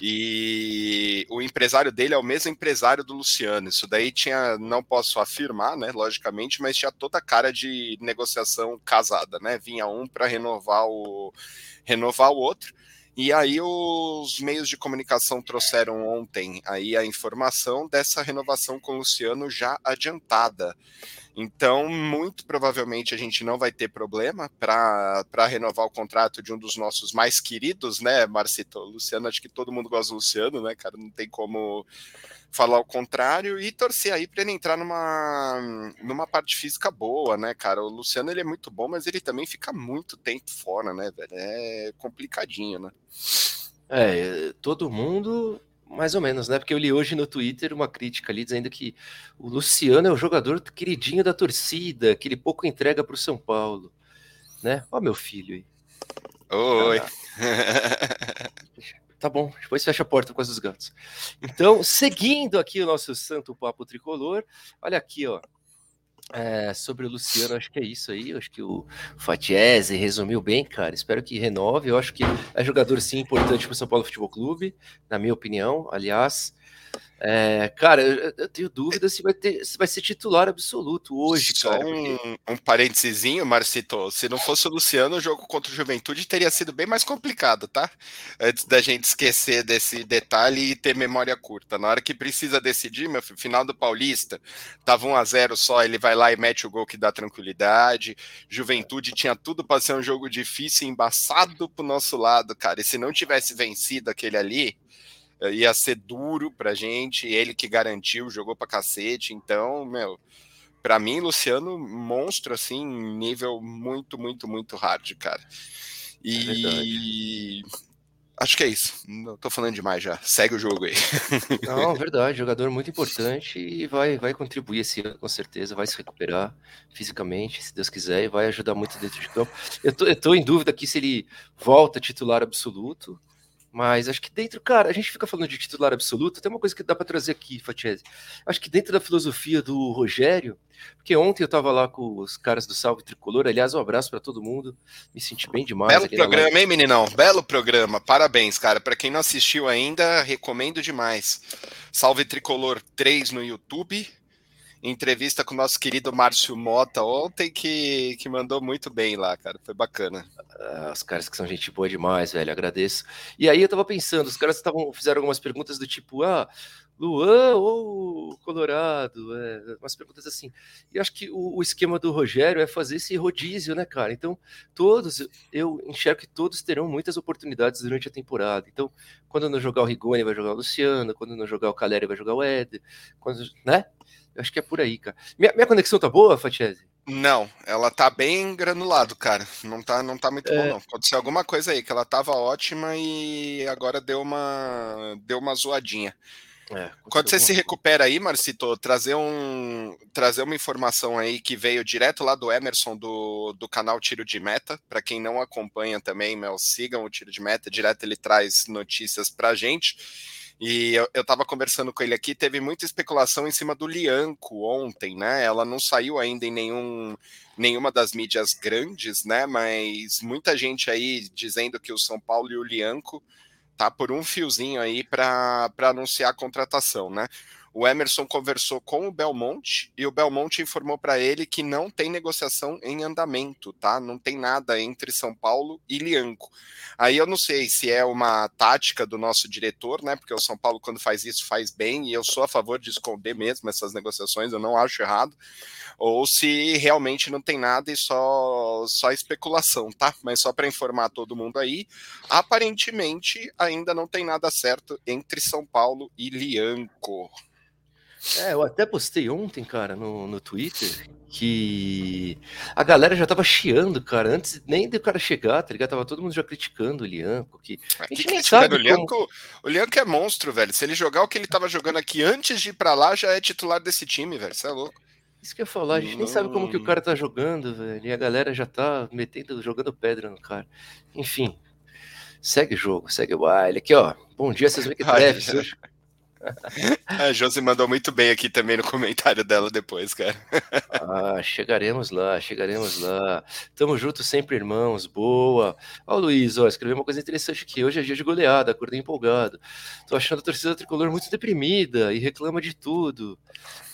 E 0.01 1.25
o 1.31 1.41
empresário 1.41 1.93
dele 1.93 2.15
é 2.15 2.19
o 2.19 2.23
mesmo 2.23 2.51
empresário 2.51 3.05
do 3.05 3.15
Luciano. 3.15 3.69
Isso 3.69 3.87
daí 3.87 4.11
tinha, 4.11 4.59
não 4.59 4.83
posso 4.83 5.21
afirmar, 5.21 5.77
né, 5.77 5.93
logicamente, 5.93 6.61
mas 6.61 6.77
tinha 6.77 6.91
toda 6.91 7.19
a 7.19 7.23
cara 7.23 7.53
de 7.53 7.97
negociação 8.01 8.81
casada, 8.85 9.39
né? 9.41 9.59
Vinha 9.59 9.87
um 9.87 10.07
para 10.07 10.27
renovar 10.27 10.87
o 10.87 11.33
renovar 11.85 12.33
o 12.33 12.37
outro. 12.37 12.75
E 13.17 13.33
aí 13.33 13.61
os 13.61 14.41
meios 14.41 14.69
de 14.69 14.77
comunicação 14.77 15.41
trouxeram 15.41 16.07
ontem 16.07 16.61
aí 16.67 16.97
a 16.97 17.05
informação 17.05 17.89
dessa 17.89 18.23
renovação 18.23 18.79
com 18.79 18.93
o 18.93 18.99
Luciano 18.99 19.49
já 19.49 19.79
adiantada. 19.83 20.77
Então, 21.39 21.87
muito 21.87 22.47
provavelmente 22.47 23.15
a 23.15 23.19
gente 23.19 23.45
não 23.45 23.59
vai 23.59 23.71
ter 23.71 23.89
problema 23.89 24.51
para 24.59 25.47
renovar 25.47 25.85
o 25.85 25.91
contrato 25.91 26.43
de 26.43 26.51
um 26.51 26.57
dos 26.57 26.79
nossos 26.79 27.13
mais 27.13 27.41
queridos, 27.41 28.01
né, 28.01 28.27
Marcito? 28.27 28.79
Luciano, 28.79 29.29
acho 29.29 29.43
que 29.43 29.49
todo 29.49 29.71
mundo 29.71 29.91
gosta 29.91 30.13
do 30.13 30.17
Luciano, 30.17 30.63
né, 30.63 30.75
cara? 30.75 30.97
Não 30.97 31.11
tem 31.11 31.29
como 31.29 31.85
falar 32.51 32.79
o 32.79 32.85
contrário 32.87 33.61
e 33.61 33.71
torcer 33.71 34.15
aí 34.15 34.27
para 34.27 34.41
ele 34.41 34.53
entrar 34.53 34.79
numa, 34.79 35.93
numa 36.03 36.27
parte 36.27 36.57
física 36.57 36.91
boa, 36.91 37.37
né, 37.37 37.53
cara? 37.53 37.83
O 37.83 37.89
Luciano 37.89 38.31
ele 38.31 38.41
é 38.41 38.45
muito 38.45 38.71
bom, 38.71 38.89
mas 38.89 39.07
ele 39.07 39.21
também 39.21 39.47
fica 39.47 39.75
muito 39.75 40.17
tempo 40.17 40.51
fora, 40.51 40.95
né, 40.95 41.13
velho? 41.15 41.33
É 41.33 41.93
complicadinho, 41.99 42.79
né? 42.79 42.91
É, 43.91 44.55
todo 44.63 44.91
mundo 44.91 45.61
mais 45.89 46.15
ou 46.15 46.21
menos, 46.21 46.49
né? 46.49 46.59
Porque 46.59 46.75
eu 46.75 46.79
li 46.79 46.93
hoje 46.93 47.15
no 47.15 47.27
Twitter 47.27 47.73
uma 47.73 47.89
crítica 47.89 48.33
ali 48.33 48.45
dizendo 48.45 48.69
que 48.69 48.95
o 49.39 49.49
Luciano 49.49 50.09
é 50.09 50.13
o 50.13 50.17
jogador 50.17 50.61
queridinho 50.61 51.23
da 51.23 51.33
torcida, 51.33 52.17
que 52.17 52.29
ele 52.29 52.37
pouco 52.37 52.67
entrega 52.67 53.05
para 53.05 53.15
o 53.15 53.19
São 53.19 53.39
Paulo, 53.39 53.93
né? 54.63 54.85
Ó, 54.91 55.01
meu 55.01 55.15
filho 55.15 55.55
aí. 55.55 55.67
Oi. 56.51 56.99
Ah, 56.99 57.11
tá 59.19 59.29
bom, 59.29 59.53
depois 59.61 59.85
fecha 59.85 60.03
a 60.03 60.07
porta 60.07 60.33
com 60.35 60.41
as 60.41 60.49
dos 60.49 60.59
gatos. 60.59 60.93
Então, 61.43 61.83
seguindo 61.83 62.59
aqui 62.59 62.83
o 62.83 62.87
nosso 62.87 63.15
santo 63.15 63.55
papo 63.55 63.85
tricolor, 63.85 64.45
olha 64.81 64.99
aqui, 64.99 65.27
ó. 65.27 65.41
É, 66.33 66.75
sobre 66.75 67.07
o 67.07 67.09
Luciano, 67.09 67.55
acho 67.55 67.71
que 67.71 67.79
é 67.79 67.85
isso 67.85 68.11
aí. 68.11 68.33
Acho 68.33 68.51
que 68.51 68.61
o 68.61 68.85
Fatiese 69.17 69.97
resumiu 69.97 70.41
bem, 70.43 70.65
cara. 70.65 70.95
Espero 70.95 71.23
que 71.23 71.39
renove. 71.39 71.89
Eu 71.89 71.97
acho 71.97 72.13
que 72.13 72.25
é 72.53 72.65
jogador 72.65 73.01
sim 73.01 73.21
importante 73.21 73.67
para 73.67 73.73
o 73.73 73.77
São 73.77 73.87
Paulo 73.87 74.05
Futebol 74.05 74.29
Clube, 74.29 74.75
na 75.09 75.19
minha 75.19 75.33
opinião. 75.33 75.89
Aliás, 75.93 76.53
é, 77.19 77.73
cara, 77.77 78.03
eu, 78.03 78.33
eu, 78.37 78.49
tenho 78.49 78.69
dúvida 78.69 79.09
se 79.09 79.23
vai, 79.23 79.33
ter, 79.33 79.65
se 79.65 79.79
vai 79.79 79.87
ser 79.87 80.03
titular 80.03 80.49
absoluto 80.49 81.19
hoje, 81.19 81.55
Só 81.57 81.71
cara. 81.71 81.87
Um, 81.87 82.17
porque... 82.17 82.39
um 82.49 82.57
parênteses, 82.57 83.25
Marcito. 83.45 84.11
Se 84.11 84.29
não 84.29 84.39
fosse 84.39 84.69
o 84.69 84.71
Luciano, 84.71 85.17
o 85.17 85.21
jogo 85.21 85.47
contra 85.47 85.73
o 85.73 85.75
Juventude 85.75 86.27
teria 86.27 86.51
sido 86.51 86.73
bem 86.73 86.87
mais 86.87 87.03
complicado, 87.05 87.67
tá? 87.67 87.91
Antes 88.39 88.65
da 88.65 88.83
gente 88.83 89.05
esquecer 89.05 89.63
desse 89.63 90.05
detalhe 90.05 90.73
e 90.73 90.77
ter 90.77 90.95
memória 90.95 91.35
curta. 91.37 91.79
Na 91.79 91.89
hora 91.89 92.03
que 92.03 92.15
precisa 92.15 92.61
decidir, 92.61 93.09
meu 93.09 93.23
filho, 93.23 93.39
final 93.39 93.65
do 93.65 93.75
Paulista, 93.75 94.41
tava 94.85 95.07
1 95.07 95.17
a 95.17 95.25
0 95.25 95.57
só, 95.57 95.83
ele 95.83 95.99
vai 95.99 96.15
lá 96.15 96.31
e 96.33 96.37
mete 96.37 96.67
o 96.67 96.71
gol 96.71 96.85
que 96.85 96.99
dá 96.99 97.11
tranquilidade. 97.11 98.17
Juventude 98.49 99.13
tinha 99.13 99.35
tudo 99.35 99.65
para 99.65 99.81
ser 99.81 99.95
um 99.95 100.03
jogo 100.03 100.29
difícil, 100.29 100.87
embaçado 100.87 101.69
pro 101.69 101.85
nosso 101.85 102.17
lado, 102.17 102.55
cara. 102.55 102.81
E 102.81 102.85
se 102.85 102.99
não 102.99 103.13
tivesse 103.13 103.55
vencido 103.55 104.11
aquele 104.11 104.37
ali, 104.37 104.77
ia 105.43 105.73
ser 105.75 105.97
duro 105.97 106.51
pra 106.51 106.75
gente, 106.75 107.27
ele 107.27 107.55
que 107.55 107.69
garantiu, 107.69 108.31
jogou 108.31 108.57
pra 108.57 108.67
cacete, 108.67 109.35
então, 109.35 109.85
meu, 109.85 110.19
pra 110.83 110.99
mim, 110.99 111.21
Luciano, 111.21 111.79
monstro, 111.79 112.55
assim, 112.55 112.85
nível 112.85 113.61
muito, 113.61 114.19
muito, 114.19 114.49
muito 114.49 114.77
hard, 114.77 115.15
cara. 115.17 115.43
E 116.25 117.63
é 117.63 117.87
acho 118.39 118.57
que 118.57 118.63
é 118.63 118.67
isso, 118.67 119.03
não 119.09 119.37
tô 119.37 119.49
falando 119.49 119.75
demais 119.75 120.03
já, 120.03 120.19
segue 120.19 120.55
o 120.55 120.59
jogo 120.59 120.85
aí. 120.85 120.93
Não, 121.65 121.95
verdade, 121.95 122.39
jogador 122.39 122.71
muito 122.71 122.91
importante 122.91 123.59
e 123.59 123.87
vai, 123.87 124.19
vai 124.19 124.35
contribuir 124.35 124.81
esse 124.81 125.01
ano, 125.01 125.19
com 125.19 125.29
certeza, 125.29 125.75
vai 125.75 125.87
se 125.87 125.97
recuperar 125.97 126.55
fisicamente, 126.95 127.63
se 127.63 127.75
Deus 127.75 127.89
quiser, 127.89 128.25
e 128.25 128.29
vai 128.29 128.47
ajudar 128.47 128.75
muito 128.75 128.99
dentro 128.99 129.21
de 129.21 129.29
campo. 129.31 129.51
Eu 129.83 129.93
tô, 129.93 130.07
eu 130.07 130.17
tô 130.17 130.35
em 130.35 130.45
dúvida 130.45 130.71
aqui 130.71 130.87
se 130.87 130.99
ele 130.99 131.27
volta 131.57 131.99
titular 131.99 132.43
absoluto, 132.43 133.19
mas 133.77 134.09
acho 134.09 134.23
que 134.23 134.31
dentro, 134.31 134.59
cara, 134.59 134.89
a 134.89 134.93
gente 134.93 135.11
fica 135.11 135.27
falando 135.27 135.51
de 135.51 135.59
titular 135.59 135.93
absoluto, 135.93 136.41
tem 136.41 136.51
uma 136.51 136.59
coisa 136.59 136.75
que 136.75 136.83
dá 136.83 136.95
para 136.95 137.05
trazer 137.05 137.33
aqui, 137.33 137.61
Fatiese. 137.61 138.03
Acho 138.47 138.59
que 138.59 138.71
dentro 138.71 138.91
da 138.91 138.99
filosofia 138.99 139.61
do 139.61 139.93
Rogério, 139.93 140.57
porque 140.97 141.15
ontem 141.15 141.43
eu 141.43 141.49
tava 141.49 141.71
lá 141.71 141.87
com 141.87 142.17
os 142.21 142.39
caras 142.39 142.67
do 142.67 142.75
Salve 142.75 143.05
Tricolor, 143.05 143.47
aliás, 143.47 143.75
um 143.75 143.79
abraço 143.79 144.09
para 144.09 144.19
todo 144.19 144.41
mundo, 144.41 144.75
me 145.15 145.21
senti 145.21 145.47
bem 145.51 145.63
demais. 145.63 145.93
Belo 145.93 146.09
programa, 146.09 146.59
hein, 146.59 146.67
meninão? 146.67 147.05
Belo 147.15 147.43
programa, 147.43 148.01
parabéns, 148.01 148.59
cara. 148.59 148.81
Para 148.81 148.97
quem 148.97 149.11
não 149.11 149.21
assistiu 149.21 149.69
ainda, 149.69 150.23
recomendo 150.23 150.81
demais. 150.81 151.43
Salve 151.93 152.25
Tricolor 152.25 152.81
3 152.97 153.31
no 153.33 153.45
YouTube, 153.45 154.09
entrevista 154.91 155.45
com 155.45 155.55
o 155.55 155.57
nosso 155.57 155.79
querido 155.79 156.13
Márcio 156.13 156.57
Mota 156.57 157.03
ontem, 157.03 157.51
que, 157.51 158.17
que 158.17 158.29
mandou 158.29 158.61
muito 158.61 158.91
bem 158.91 159.17
lá, 159.17 159.37
cara. 159.37 159.59
Foi 159.65 159.75
bacana. 159.75 160.25
Ah, 160.59 160.91
os 160.93 161.03
caras 161.03 161.29
que 161.29 161.37
são 161.37 161.47
gente 161.47 161.71
boa 161.71 161.89
demais, 161.89 162.33
velho. 162.33 162.51
Agradeço. 162.51 163.05
E 163.39 163.49
aí 163.49 163.61
eu 163.61 163.69
tava 163.69 163.85
pensando, 163.85 164.27
os 164.27 164.37
caras 164.37 164.63
tavam, 164.63 164.93
fizeram 164.93 165.19
algumas 165.19 165.41
perguntas 165.41 165.79
do 165.79 165.87
tipo, 165.87 166.23
ah, 166.23 166.49
Luan 166.99 167.55
ou 167.57 168.37
Colorado? 168.39 169.37
É, 169.37 169.77
umas 169.81 169.95
perguntas 169.95 170.27
assim. 170.27 170.53
E 170.93 170.99
acho 170.99 171.13
que 171.13 171.31
o, 171.31 171.57
o, 171.59 171.63
esquema 171.63 171.99
do 171.99 172.11
Rogério 172.11 172.61
é 172.61 172.67
fazer 172.67 172.97
esse 172.97 173.15
rodízio, 173.17 173.75
né, 173.75 173.85
cara? 173.85 174.13
Então, 174.13 174.39
todos, 174.75 175.27
eu 175.53 175.81
enxergo 175.87 176.21
que 176.21 176.27
todos 176.27 176.63
terão 176.63 176.89
muitas 176.89 177.17
oportunidades 177.17 177.83
durante 177.83 178.09
a 178.09 178.11
temporada. 178.11 178.67
Então, 178.73 178.91
quando 179.29 179.49
não 179.49 179.61
jogar 179.61 179.83
o 179.83 179.87
Rigoni, 179.87 180.25
vai 180.25 180.35
jogar 180.35 180.53
o 180.53 180.57
Luciano, 180.57 181.15
quando 181.15 181.37
não 181.37 181.47
jogar 181.47 181.71
o 181.71 181.75
Caleri, 181.75 182.07
vai 182.07 182.17
jogar 182.17 182.35
o 182.35 182.43
Éder, 182.43 182.81
quando, 183.21 183.41
né? 183.65 183.85
Eu 184.35 184.43
acho 184.43 184.53
que 184.53 184.59
é 184.59 184.63
por 184.63 184.81
aí, 184.81 184.99
cara. 184.99 185.17
Minha, 185.39 185.53
minha 185.55 185.67
conexão 185.67 185.99
tá 185.99 186.09
boa, 186.09 186.37
Fatiese? 186.37 186.87
Não, 187.09 187.49
ela 187.65 187.89
tá 187.91 188.11
bem 188.11 188.55
granulado, 188.57 189.15
cara. 189.15 189.47
Não 189.63 189.81
tá, 189.81 190.03
não 190.03 190.19
tá 190.19 190.31
muito 190.31 190.53
é... 190.53 190.57
bom, 190.57 190.69
não. 190.71 190.77
Aconteceu 190.79 191.17
alguma 191.17 191.45
coisa 191.45 191.71
aí, 191.71 191.83
que 191.83 191.93
ela 191.93 192.05
tava 192.05 192.33
ótima 192.33 192.97
e 192.97 193.67
agora 193.69 194.01
deu 194.01 194.21
uma, 194.21 195.17
deu 195.25 195.39
uma 195.39 195.55
zoadinha. 195.55 196.15
É, 196.71 196.91
Quando 197.05 197.31
você 197.31 197.39
se 197.39 197.53
recupera 197.53 198.05
aí, 198.05 198.19
Marcito, 198.19 198.77
trazer, 198.77 199.15
um, 199.15 199.97
trazer 200.13 200.43
uma 200.43 200.55
informação 200.55 201.17
aí 201.17 201.41
que 201.41 201.57
veio 201.57 201.85
direto 201.85 202.25
lá 202.25 202.35
do 202.35 202.51
Emerson 202.51 202.97
do, 202.97 203.53
do 203.53 203.69
canal 203.69 204.01
Tiro 204.01 204.25
de 204.25 204.41
Meta. 204.41 204.81
Para 204.89 205.01
quem 205.01 205.21
não 205.21 205.41
acompanha 205.41 206.01
também, 206.01 206.37
meu, 206.37 206.59
sigam 206.59 207.05
o 207.05 207.11
Tiro 207.11 207.31
de 207.31 207.41
Meta. 207.41 207.71
Direto 207.71 208.03
ele 208.03 208.17
traz 208.17 208.67
notícias 208.67 209.31
pra 209.31 209.55
gente. 209.55 209.97
E 210.59 210.95
eu, 210.95 211.09
eu 211.13 211.25
tava 211.25 211.45
conversando 211.45 211.93
com 211.93 212.03
ele 212.03 212.15
aqui, 212.15 212.35
teve 212.35 212.61
muita 212.61 212.87
especulação 212.87 213.47
em 213.47 213.53
cima 213.53 213.75
do 213.75 213.87
Lianco 213.87 214.65
ontem, 214.65 215.15
né? 215.15 215.45
Ela 215.45 215.67
não 215.67 215.79
saiu 215.79 216.19
ainda 216.19 216.47
em 216.47 216.51
nenhum, 216.51 217.15
nenhuma 217.59 217.93
das 217.93 218.13
mídias 218.13 218.55
grandes, 218.55 219.25
né? 219.25 219.45
Mas 219.45 220.21
muita 220.23 220.57
gente 220.57 220.91
aí 220.91 221.29
dizendo 221.35 221.79
que 221.79 221.93
o 221.93 221.99
São 221.99 222.19
Paulo 222.19 222.51
e 222.51 222.57
o 222.57 222.65
Lianco 222.65 223.23
tá 223.77 223.91
por 223.91 224.11
um 224.11 224.25
fiozinho 224.25 224.81
aí 224.81 225.05
para 225.05 225.71
anunciar 225.83 226.31
a 226.31 226.35
contratação, 226.35 227.11
né? 227.11 227.29
O 227.79 227.87
Emerson 227.87 228.27
conversou 228.27 228.81
com 228.81 229.07
o 229.07 229.13
Belmonte 229.13 229.93
e 229.99 230.07
o 230.07 230.11
Belmonte 230.11 230.63
informou 230.63 230.97
para 230.97 231.19
ele 231.19 231.45
que 231.45 231.63
não 231.63 231.91
tem 231.91 232.09
negociação 232.09 232.81
em 232.83 233.05
andamento, 233.05 233.71
tá? 233.75 234.01
Não 234.01 234.19
tem 234.19 234.39
nada 234.39 234.81
entre 234.81 235.13
São 235.13 235.35
Paulo 235.35 235.79
e 235.87 235.99
Lianco. 235.99 236.51
Aí 236.97 237.19
eu 237.19 237.27
não 237.27 237.37
sei 237.37 237.69
se 237.69 237.91
é 237.91 238.03
uma 238.03 238.49
tática 238.49 239.07
do 239.07 239.19
nosso 239.19 239.47
diretor, 239.47 240.03
né? 240.03 240.17
Porque 240.17 240.33
o 240.33 240.41
São 240.41 240.57
Paulo, 240.57 240.81
quando 240.81 240.99
faz 240.99 241.27
isso, 241.27 241.45
faz 241.47 241.71
bem, 241.71 242.09
e 242.09 242.15
eu 242.15 242.25
sou 242.25 242.45
a 242.45 242.49
favor 242.49 242.79
de 242.79 242.89
esconder 242.89 243.35
mesmo 243.35 243.69
essas 243.69 243.93
negociações, 243.93 244.55
eu 244.55 244.59
não 244.59 244.79
acho 244.79 245.03
errado. 245.03 245.37
Ou 245.99 246.27
se 246.27 246.79
realmente 246.79 247.31
não 247.31 247.43
tem 247.43 247.59
nada 247.59 247.93
e 247.93 247.97
só, 247.97 248.87
só 248.89 249.13
especulação, 249.13 249.91
tá? 249.91 250.15
Mas 250.23 250.41
só 250.41 250.51
para 250.51 250.67
informar 250.67 251.11
todo 251.11 251.37
mundo 251.37 251.59
aí, 251.59 251.87
aparentemente 252.31 253.53
ainda 253.59 253.93
não 253.93 254.09
tem 254.09 254.25
nada 254.25 254.51
certo 254.51 254.99
entre 255.07 255.43
São 255.43 255.67
Paulo 255.67 256.11
e 256.17 256.31
Lianco. 256.31 257.31
É, 258.39 258.53
eu 258.53 258.63
até 258.63 258.85
postei 258.85 259.29
ontem, 259.29 259.63
cara, 259.63 259.95
no, 259.95 260.27
no 260.27 260.41
Twitter, 260.41 261.09
que 261.29 262.39
a 262.75 262.83
galera 262.83 263.15
já 263.15 263.27
tava 263.27 263.45
chiando, 263.45 264.03
cara, 264.03 264.31
antes 264.31 264.63
nem 264.67 264.89
do 264.89 264.99
cara 264.99 265.19
chegar, 265.19 265.63
tá 265.63 265.73
ligado? 265.73 265.91
Tava 265.91 266.05
todo 266.05 266.23
mundo 266.23 266.35
já 266.35 266.43
criticando 266.43 267.05
o 267.05 267.07
Lianco. 267.07 267.61
Que 267.63 267.79
a 267.99 268.07
gente 268.09 268.25
que 268.25 268.33
nem 268.33 268.43
sabe. 268.43 268.75
O 268.75 268.79
Lianco, 268.79 269.07
como... 269.07 269.29
o 269.63 269.69
Lianco 269.69 269.99
é 269.99 270.05
monstro, 270.05 270.53
velho. 270.53 270.73
Se 270.73 270.85
ele 270.85 270.95
jogar 270.95 271.23
o 271.23 271.29
que 271.29 271.39
ele 271.39 271.47
tava 271.47 271.69
jogando 271.69 271.99
aqui 271.99 272.23
antes 272.23 272.61
de 272.61 272.71
ir 272.71 272.73
pra 272.73 272.95
lá, 272.95 273.15
já 273.15 273.33
é 273.33 273.41
titular 273.41 273.81
desse 273.81 274.07
time, 274.07 274.39
velho. 274.39 274.55
Você 274.55 274.67
é 274.67 274.71
louco. 274.71 275.01
Isso 275.43 275.55
que 275.55 275.63
eu 275.63 275.65
ia 275.65 275.71
falar, 275.71 275.97
a 275.97 276.01
gente 276.01 276.17
nem 276.17 276.27
sabe 276.27 276.49
como 276.49 276.69
que 276.69 276.77
o 276.77 276.83
cara 276.83 277.01
tá 277.01 277.15
jogando, 277.15 277.75
velho. 277.75 278.05
E 278.05 278.13
a 278.13 278.17
galera 278.17 278.53
já 278.53 278.67
tá 278.67 279.09
metendo, 279.13 279.63
jogando 279.63 279.93
pedra 279.93 280.29
no 280.29 280.41
cara. 280.41 280.67
Enfim, 281.15 281.57
segue 282.41 282.75
o 282.75 282.79
jogo, 282.79 283.13
segue 283.13 283.35
o 283.35 283.39
baile. 283.39 283.79
Aqui, 283.79 283.95
ó. 283.95 284.15
Bom 284.37 284.53
dia, 284.53 284.69
vocês 284.69 284.87
veem 284.87 284.97
que 284.97 285.05
trefes. 285.07 285.77
A 287.07 287.33
Josi 287.33 287.61
mandou 287.61 287.89
muito 287.89 288.13
bem 288.13 288.31
aqui 288.31 288.49
também 288.49 288.77
no 288.77 288.83
comentário 288.83 289.45
dela 289.45 289.71
depois, 289.71 290.15
cara. 290.15 290.37
Ah, 290.91 291.43
chegaremos 291.43 292.11
lá, 292.11 292.41
chegaremos 292.41 293.01
lá. 293.01 293.45
Tamo 293.75 293.97
junto 293.97 294.23
sempre, 294.23 294.57
irmãos. 294.57 295.07
Boa. 295.07 295.77
Ó, 296.07 296.17
Luiz, 296.19 296.59
ó, 296.59 296.67
escreveu 296.67 296.97
uma 296.97 297.05
coisa 297.05 297.21
interessante 297.21 297.65
aqui. 297.65 297.85
Hoje 297.85 298.01
é 298.01 298.03
dia 298.03 298.17
de 298.17 298.25
goleada, 298.25 298.71
acordei 298.71 299.01
empolgado. 299.01 299.61
Tô 300.09 300.17
achando 300.17 300.41
a 300.41 300.43
torcida 300.43 300.75
tricolor 300.75 301.11
muito 301.11 301.31
deprimida 301.31 302.13
e 302.13 302.19
reclama 302.19 302.61
de 302.61 302.75
tudo. 302.75 303.39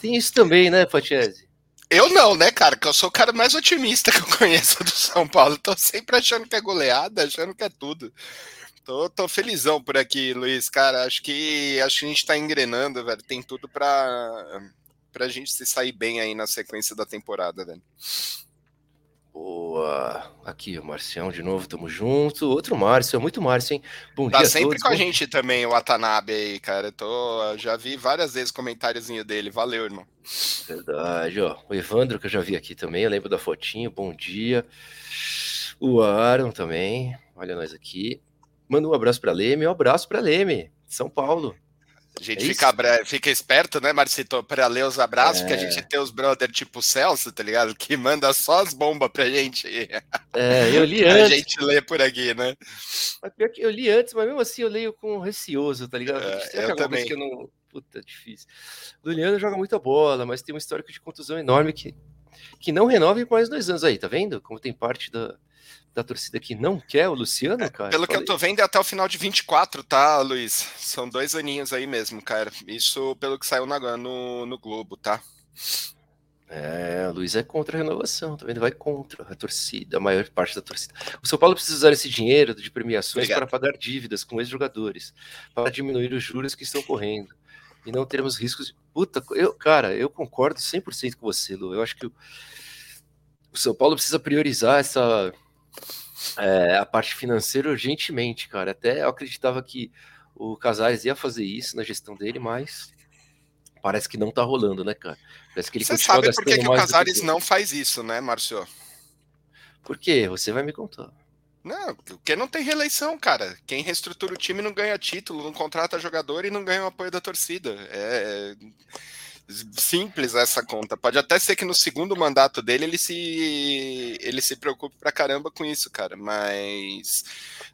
Tem 0.01 0.17
isso 0.17 0.33
também, 0.33 0.71
né, 0.71 0.87
Fatiese? 0.87 1.49
Eu 1.93 2.09
não, 2.09 2.35
né, 2.35 2.51
cara? 2.51 2.75
Que 2.75 2.89
eu 2.89 2.93
sou 2.93 3.11
o 3.11 3.13
cara 3.13 3.33
mais 3.33 3.55
otimista 3.55 4.11
que 4.11 4.19
eu 4.19 4.39
conheço 4.39 4.83
do 4.83 4.91
São 4.91 5.29
Paulo. 5.29 5.59
Tô 5.59 5.77
sempre 5.77 6.17
achando 6.17 6.49
que 6.49 6.57
é 6.57 6.61
goleada, 6.61 7.25
achando 7.25 7.55
que 7.55 7.63
é 7.63 7.69
tudo. 7.69 8.11
Tô, 8.85 9.09
tô 9.09 9.29
felizão 9.29 9.83
por 9.83 9.97
aqui, 9.97 10.35
Luiz. 10.35 10.69
Cara, 10.69 11.05
acho 11.05 11.23
que 11.23 11.81
acho 11.81 12.01
que 12.01 12.05
a 12.05 12.09
gente 12.09 12.27
tá 12.27 12.37
engrenando, 12.37 13.05
velho. 13.05 13.23
Tem 13.23 13.43
tudo 13.43 13.69
para 13.69 14.71
pra 15.13 15.29
gente 15.29 15.53
se 15.53 15.67
sair 15.67 15.93
bem 15.93 16.21
aí 16.21 16.35
na 16.35 16.47
sequência 16.47 16.97
da 16.97 17.05
temporada, 17.05 17.65
velho. 17.65 17.83
Boa. 19.33 20.31
Aqui, 20.45 20.79
o 20.79 20.85
Marcião 20.85 21.31
de 21.31 21.43
novo, 21.43 21.67
tamo 21.67 21.89
junto. 21.89 22.49
Outro 22.49 22.77
Márcio, 22.77 23.17
é 23.17 23.19
muito 23.19 23.41
Márcio, 23.41 23.75
hein? 23.75 23.83
Bom 24.15 24.29
tá 24.29 24.39
dia 24.39 24.47
sempre 24.47 24.71
todos. 24.71 24.83
com 24.83 24.89
a 24.89 24.97
gente 24.97 25.27
também, 25.27 25.65
o 25.65 25.71
Watanabe 25.71 26.33
aí, 26.33 26.61
cara. 26.61 26.89
Eu 26.89 26.93
tô, 26.93 27.57
já 27.57 27.77
vi 27.77 27.97
várias 27.97 28.35
vezes 28.35 28.51
comentáriozinho 28.51 29.25
dele. 29.25 29.51
Valeu, 29.51 29.85
irmão. 29.85 30.07
Verdade, 30.67 31.41
ó. 31.41 31.59
O 31.69 31.75
Evandro, 31.75 32.19
que 32.19 32.27
eu 32.27 32.31
já 32.31 32.41
vi 32.41 32.57
aqui 32.57 32.75
também, 32.75 33.05
eu 33.05 33.11
lembro 33.11 33.29
da 33.29 33.39
fotinho. 33.39 33.91
Bom 33.91 34.15
dia. 34.15 34.67
O 35.81 36.03
Aaron 36.03 36.51
também. 36.51 37.17
Olha 37.35 37.55
nós 37.55 37.73
aqui. 37.73 38.21
Manda 38.73 38.89
um 38.89 38.95
abraço 38.95 39.21
para 39.21 39.33
Leme. 39.33 39.67
Um 39.67 39.71
abraço 39.71 40.09
para 40.09 40.19
Leme, 40.19 40.73
São 40.87 41.11
Paulo. 41.11 41.55
A 42.19 42.23
gente 42.23 42.43
é 42.43 42.47
fica, 42.47 43.05
fica 43.05 43.31
esperto, 43.31 43.83
né, 43.83 43.93
Marcito, 43.93 44.43
para 44.43 44.67
ler 44.67 44.87
os 44.87 44.99
abraços, 44.99 45.43
é. 45.43 45.45
porque 45.45 45.53
a 45.53 45.57
é. 45.57 45.71
gente 45.71 45.87
tem 45.87 46.01
os 46.01 46.11
brother 46.11 46.51
tipo 46.51 46.81
Celso, 46.81 47.31
tá 47.31 47.43
ligado? 47.43 47.75
Que 47.75 47.99
manda 47.99 48.33
só 48.33 48.63
as 48.63 48.73
bombas 48.73 49.11
pra 49.13 49.29
gente. 49.29 49.69
É, 50.33 50.75
eu 50.75 50.87
li 50.87 51.05
antes. 51.05 51.23
A 51.23 51.29
gente 51.29 51.61
lê 51.63 51.83
por 51.83 52.01
aqui, 52.01 52.33
né? 52.33 52.57
Mas 53.23 53.35
pior 53.37 53.51
que 53.51 53.61
eu 53.61 53.71
li 53.71 53.91
antes, 53.91 54.15
mas 54.15 54.25
mesmo 54.25 54.41
assim 54.41 54.63
eu 54.63 54.69
leio 54.69 54.95
com 54.95 55.19
receoso, 55.19 55.87
tá 55.87 55.99
ligado? 55.99 56.23
É, 56.23 56.71
eu 56.71 56.75
também. 56.75 57.05
Que 57.05 57.13
eu 57.13 57.19
não... 57.19 57.51
Puta, 57.69 58.01
difícil. 58.01 58.49
O 59.05 59.11
Juliano 59.11 59.39
joga 59.39 59.59
muita 59.59 59.79
bola, 59.79 60.25
mas 60.25 60.41
tem 60.41 60.55
um 60.55 60.59
histórico 60.59 60.91
de 60.91 61.01
contusão 61.01 61.39
enorme 61.39 61.75
que, 61.75 61.95
que 62.59 62.73
não 62.73 62.87
renova 62.87 63.21
por 63.27 63.35
mais 63.35 63.51
dois 63.51 63.69
anos 63.69 63.85
aí, 63.85 63.99
tá 63.99 64.09
vendo? 64.09 64.41
Como 64.41 64.59
tem 64.59 64.73
parte 64.73 65.11
da, 65.11 65.37
da 65.95 66.03
torcida 66.03 66.41
que 66.41 66.55
não 66.55 66.81
quer 66.81 67.09
o 67.09 67.15
Luciano, 67.15 67.63
é, 67.63 67.69
cara? 67.69 67.91
Pelo 67.91 68.07
que 68.07 68.17
eu 68.17 68.25
tô 68.25 68.37
vendo, 68.37 68.61
é 68.61 68.63
até 68.63 68.79
o 68.79 68.85
final 68.85 69.07
de 69.07 69.19
24, 69.19 69.83
tá, 69.83 70.21
Luiz? 70.21 70.53
São 70.79 71.09
dois 71.09 71.35
aninhos 71.35 71.73
aí 71.73 71.87
mesmo, 71.87 72.23
cara. 72.23 72.51
Isso 72.67 73.15
pelo 73.17 73.39
que 73.39 73.47
saiu 73.47 73.67
na, 73.67 73.97
no, 73.97 74.47
no 74.47 74.59
Globo, 74.59 74.97
tá? 74.97 75.21
É, 76.49 77.09
o 77.09 77.15
Luiz 77.15 77.35
é 77.35 77.43
contra 77.43 77.79
a 77.79 77.83
renovação, 77.83 78.37
tá 78.37 78.45
vendo? 78.45 78.61
Vai 78.61 78.71
contra 78.71 79.23
a 79.23 79.35
torcida, 79.35 79.97
a 79.97 80.01
maior 80.01 80.29
parte 80.29 80.55
da 80.55 80.61
torcida. 80.61 80.93
O 81.23 81.27
São 81.27 81.39
Paulo 81.39 81.55
precisa 81.55 81.79
usar 81.79 81.93
esse 81.93 82.11
dinheiro 82.11 82.55
de 82.55 82.71
premiações 82.71 83.25
Obrigado. 83.25 83.39
para 83.39 83.47
pagar 83.47 83.79
dívidas 83.79 84.23
com 84.23 84.39
ex-jogadores, 84.39 85.15
para 85.55 85.71
diminuir 85.71 86.13
os 86.13 86.23
juros 86.23 86.55
que 86.55 86.63
estão 86.63 86.83
correndo 86.83 87.35
e 87.87 87.91
não 87.91 88.05
termos 88.05 88.37
riscos 88.37 88.67
de. 88.67 88.75
Puta, 88.93 89.25
eu, 89.31 89.55
cara, 89.55 89.95
eu 89.95 90.11
concordo 90.11 90.61
100% 90.61 91.15
com 91.15 91.27
você, 91.27 91.57
Lu. 91.57 91.75
Eu 91.75 91.83
acho 91.83 91.97
que 91.97 92.05
o, 92.05 92.13
o 93.51 93.57
São 93.57 93.75
Paulo 93.75 93.97
precisa 93.97 94.19
priorizar 94.19 94.79
essa 94.79 95.33
é, 96.39 96.77
a 96.77 96.87
parte 96.87 97.15
financeira 97.15 97.69
urgentemente, 97.69 98.49
cara. 98.49 98.71
Até 98.73 99.03
eu 99.03 99.09
acreditava 99.09 99.63
que 99.63 99.91
o 100.35 100.57
Casares 100.57 101.05
ia 101.05 101.15
fazer 101.15 101.45
isso 101.45 101.77
na 101.77 101.83
gestão 101.83 102.15
dele, 102.15 102.39
mas 102.39 102.93
parece 103.83 104.09
que 104.09 104.17
não 104.17 104.31
tá 104.31 104.43
rolando, 104.43 104.85
né, 104.85 104.95
cara? 104.95 105.19
Parece 105.55 105.71
que 105.71 105.79
ele 105.79 105.85
Você 105.85 105.99
sabe 105.99 106.33
por 106.33 106.45
que, 106.45 106.59
que 106.59 106.69
o 106.69 106.75
Casares 106.75 107.21
que... 107.21 107.27
não 107.27 107.41
faz 107.41 107.73
isso, 107.73 108.03
né, 108.03 108.21
Márcio? 108.21 108.67
Por 109.83 109.99
quê? 109.99 110.29
Você 110.29 110.53
vai 110.53 110.63
me 110.63 110.73
contar. 110.73 111.11
Não, 111.65 111.95
porque 111.95 112.35
não 112.35 112.49
tem 112.49 112.65
reeleição, 112.65 113.17
cara. 113.17 113.57
Quem 113.67 113.83
reestrutura 113.83 114.35
o 114.35 114.37
time 114.37 114.61
não 114.63 114.73
ganha 114.73 114.99
título, 114.99 115.45
não 115.45 115.53
contrata 115.53 115.99
jogador 115.99 116.45
e 116.45 116.51
não 116.51 116.65
ganha 116.65 116.83
o 116.83 116.87
apoio 116.87 117.11
da 117.11 117.21
torcida. 117.21 117.77
É, 117.91 118.57
simples 119.73 120.35
essa 120.35 120.65
conta. 120.65 120.97
Pode 120.97 121.19
até 121.19 121.39
ser 121.39 121.57
que 121.57 121.65
no 121.65 121.75
segundo 121.75 122.17
mandato 122.17 122.63
dele 122.63 122.85
ele 122.85 122.99
se 122.99 124.19
ele 124.21 124.41
se 124.41 124.57
preocupe 124.57 124.97
pra 124.99 125.13
caramba 125.13 125.51
com 125.51 125.65
isso, 125.65 125.91
cara. 125.91 126.17
Mas 126.17 127.25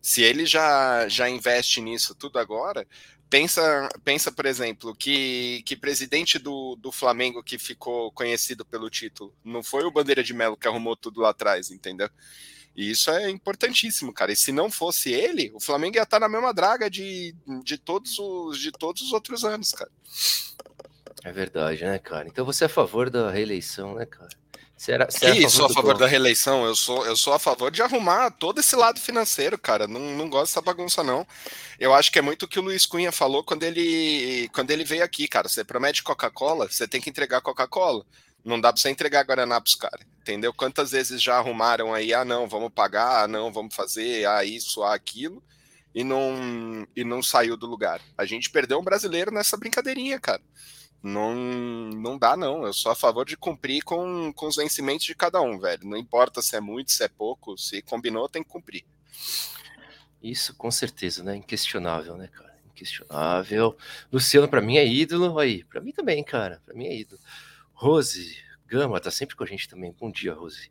se 0.02 0.22
ele 0.22 0.46
já 0.46 1.08
já 1.08 1.28
investe 1.28 1.80
nisso 1.80 2.14
tudo 2.14 2.38
agora, 2.38 2.86
pensa, 3.28 3.88
pensa 4.04 4.32
por 4.32 4.46
exemplo, 4.46 4.94
que, 4.94 5.62
que 5.64 5.76
presidente 5.76 6.38
do, 6.38 6.76
do 6.76 6.90
Flamengo 6.92 7.42
que 7.42 7.58
ficou 7.58 8.10
conhecido 8.12 8.64
pelo 8.64 8.90
título 8.90 9.34
não 9.44 9.62
foi 9.62 9.84
o 9.84 9.90
Bandeira 9.90 10.22
de 10.22 10.34
Melo 10.34 10.56
que 10.56 10.68
arrumou 10.68 10.96
tudo 10.96 11.20
lá 11.20 11.30
atrás, 11.30 11.70
entendeu? 11.70 12.10
E 12.78 12.92
isso 12.92 13.10
é 13.10 13.28
importantíssimo, 13.28 14.12
cara. 14.12 14.30
E 14.30 14.36
se 14.36 14.52
não 14.52 14.70
fosse 14.70 15.10
ele, 15.10 15.50
o 15.52 15.58
Flamengo 15.58 15.96
ia 15.96 16.04
estar 16.04 16.20
na 16.20 16.28
mesma 16.28 16.54
draga 16.54 16.88
de, 16.88 17.34
de, 17.64 17.76
todos, 17.76 18.16
os, 18.20 18.56
de 18.56 18.70
todos 18.70 19.02
os 19.02 19.12
outros 19.12 19.44
anos, 19.44 19.72
cara. 19.72 19.90
É 21.24 21.32
verdade, 21.32 21.84
né, 21.84 21.98
cara? 21.98 22.28
Então 22.28 22.44
você 22.44 22.64
é 22.64 22.66
a 22.66 22.70
favor 22.70 23.10
da 23.10 23.30
reeleição, 23.30 23.94
né, 23.94 24.06
cara? 24.06 24.28
Você 24.76 24.92
era, 24.92 25.10
você 25.10 25.32
que 25.32 25.42
é 25.42 25.46
a 25.46 25.48
sou 25.48 25.66
a 25.66 25.70
favor 25.70 25.98
da 25.98 26.06
reeleição? 26.06 26.64
Eu 26.64 26.76
sou, 26.76 27.04
eu 27.04 27.16
sou 27.16 27.32
a 27.32 27.38
favor 27.38 27.68
de 27.68 27.82
arrumar 27.82 28.30
todo 28.30 28.60
esse 28.60 28.76
lado 28.76 29.00
financeiro, 29.00 29.58
cara. 29.58 29.88
Não, 29.88 30.00
não 30.00 30.30
gosto 30.30 30.52
dessa 30.52 30.62
bagunça, 30.62 31.02
não. 31.02 31.26
Eu 31.80 31.92
acho 31.92 32.12
que 32.12 32.18
é 32.20 32.22
muito 32.22 32.44
o 32.44 32.48
que 32.48 32.60
o 32.60 32.62
Luiz 32.62 32.86
Cunha 32.86 33.10
falou 33.10 33.42
quando 33.42 33.64
ele, 33.64 34.48
quando 34.52 34.70
ele 34.70 34.84
veio 34.84 35.02
aqui, 35.02 35.26
cara. 35.26 35.48
Você 35.48 35.64
promete 35.64 36.04
Coca-Cola, 36.04 36.68
você 36.70 36.86
tem 36.86 37.00
que 37.00 37.10
entregar 37.10 37.40
Coca-Cola. 37.40 38.06
Não 38.44 38.60
dá 38.60 38.72
pra 38.72 38.80
você 38.80 38.88
entregar 38.88 39.24
Guaraná 39.24 39.60
pros 39.60 39.74
caras, 39.74 40.06
entendeu? 40.20 40.54
Quantas 40.54 40.92
vezes 40.92 41.20
já 41.20 41.36
arrumaram 41.36 41.92
aí, 41.92 42.14
ah, 42.14 42.24
não, 42.24 42.48
vamos 42.48 42.72
pagar, 42.72 43.24
ah, 43.24 43.28
não, 43.28 43.52
vamos 43.52 43.74
fazer, 43.74 44.26
ah, 44.26 44.44
isso, 44.44 44.84
ah, 44.84 44.94
aquilo, 44.94 45.42
e 45.92 46.04
não, 46.04 46.86
e 46.94 47.02
não 47.02 47.20
saiu 47.20 47.56
do 47.56 47.66
lugar. 47.66 48.00
A 48.16 48.24
gente 48.24 48.48
perdeu 48.48 48.78
um 48.78 48.84
brasileiro 48.84 49.32
nessa 49.32 49.56
brincadeirinha, 49.56 50.20
cara. 50.20 50.40
Não, 51.02 51.34
não 51.34 52.18
dá, 52.18 52.36
não. 52.36 52.64
Eu 52.64 52.72
sou 52.72 52.90
a 52.90 52.96
favor 52.96 53.24
de 53.24 53.36
cumprir 53.36 53.82
com, 53.82 54.32
com 54.32 54.46
os 54.46 54.56
vencimentos 54.56 55.06
de 55.06 55.14
cada 55.14 55.40
um, 55.40 55.58
velho. 55.58 55.86
Não 55.86 55.96
importa 55.96 56.42
se 56.42 56.56
é 56.56 56.60
muito, 56.60 56.92
se 56.92 57.04
é 57.04 57.08
pouco, 57.08 57.56
se 57.56 57.82
combinou, 57.82 58.28
tem 58.28 58.42
que 58.42 58.48
cumprir. 58.48 58.84
Isso 60.22 60.54
com 60.54 60.70
certeza, 60.70 61.22
né? 61.22 61.36
Inquestionável, 61.36 62.16
né, 62.16 62.28
cara? 62.28 62.58
Inquestionável. 62.66 63.76
Luciano, 64.12 64.48
para 64.48 64.60
mim, 64.60 64.76
é 64.76 64.86
ídolo. 64.86 65.38
Aí, 65.38 65.64
para 65.64 65.80
mim 65.80 65.92
também, 65.92 66.22
cara. 66.24 66.60
Para 66.64 66.74
mim 66.74 66.86
é 66.86 66.96
ídolo. 66.96 67.20
Rose 67.72 68.36
Gama 68.66 69.00
tá 69.00 69.10
sempre 69.10 69.36
com 69.36 69.44
a 69.44 69.46
gente 69.46 69.68
também. 69.68 69.94
Bom 69.98 70.10
dia, 70.10 70.34
Rose. 70.34 70.70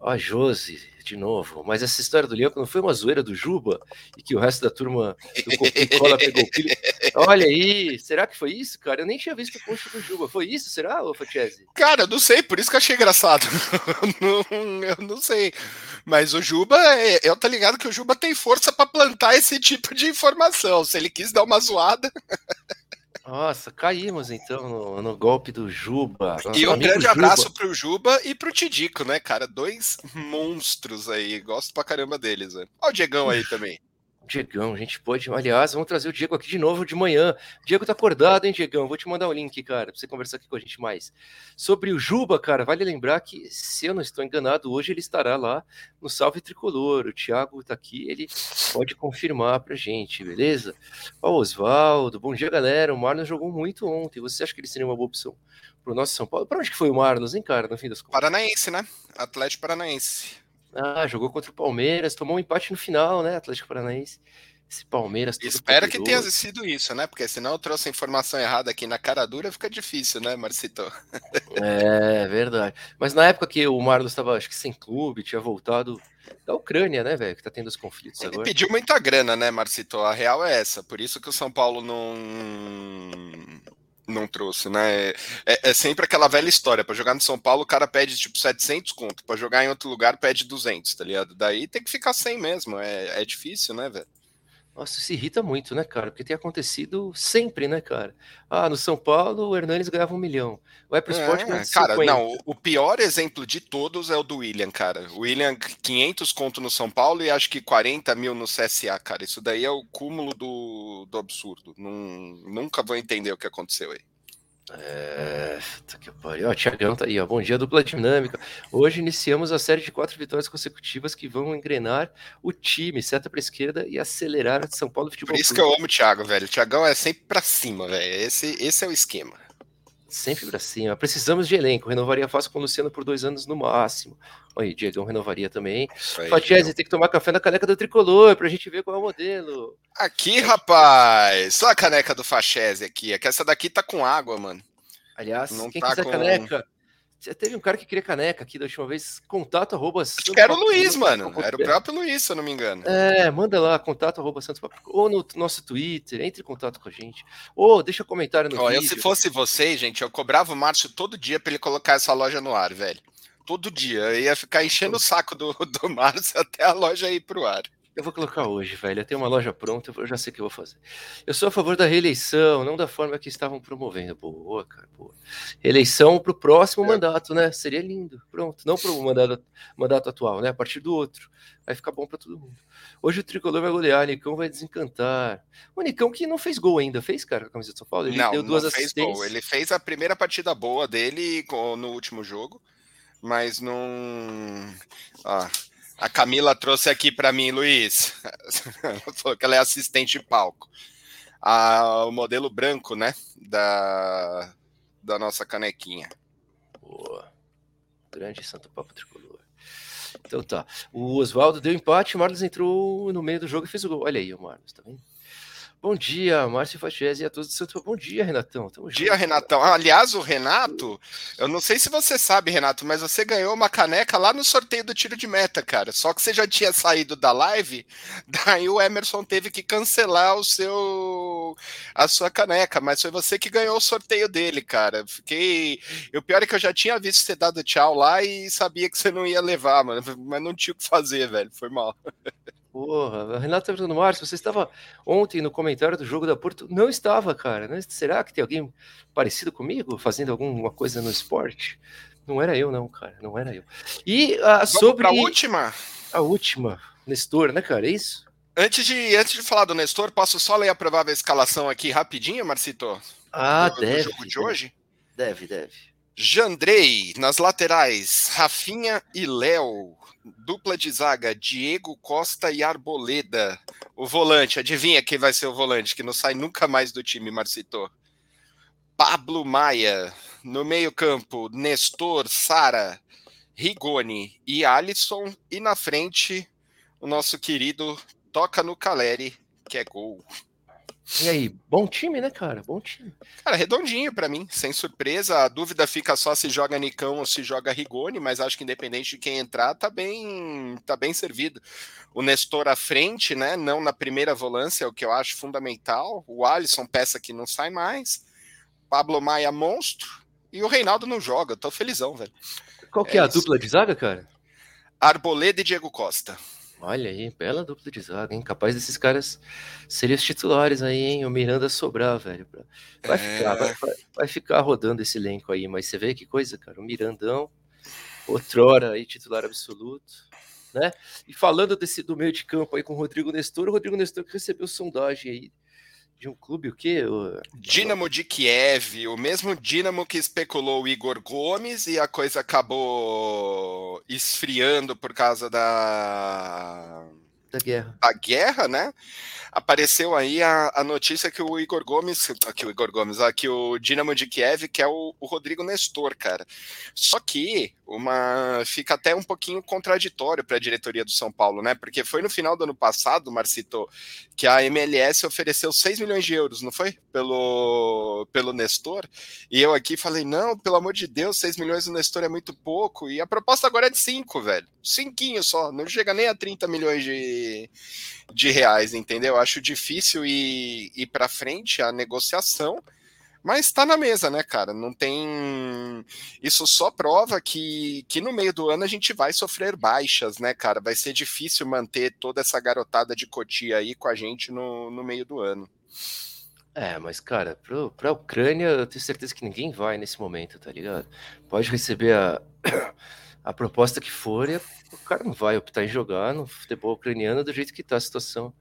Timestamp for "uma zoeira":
2.80-3.22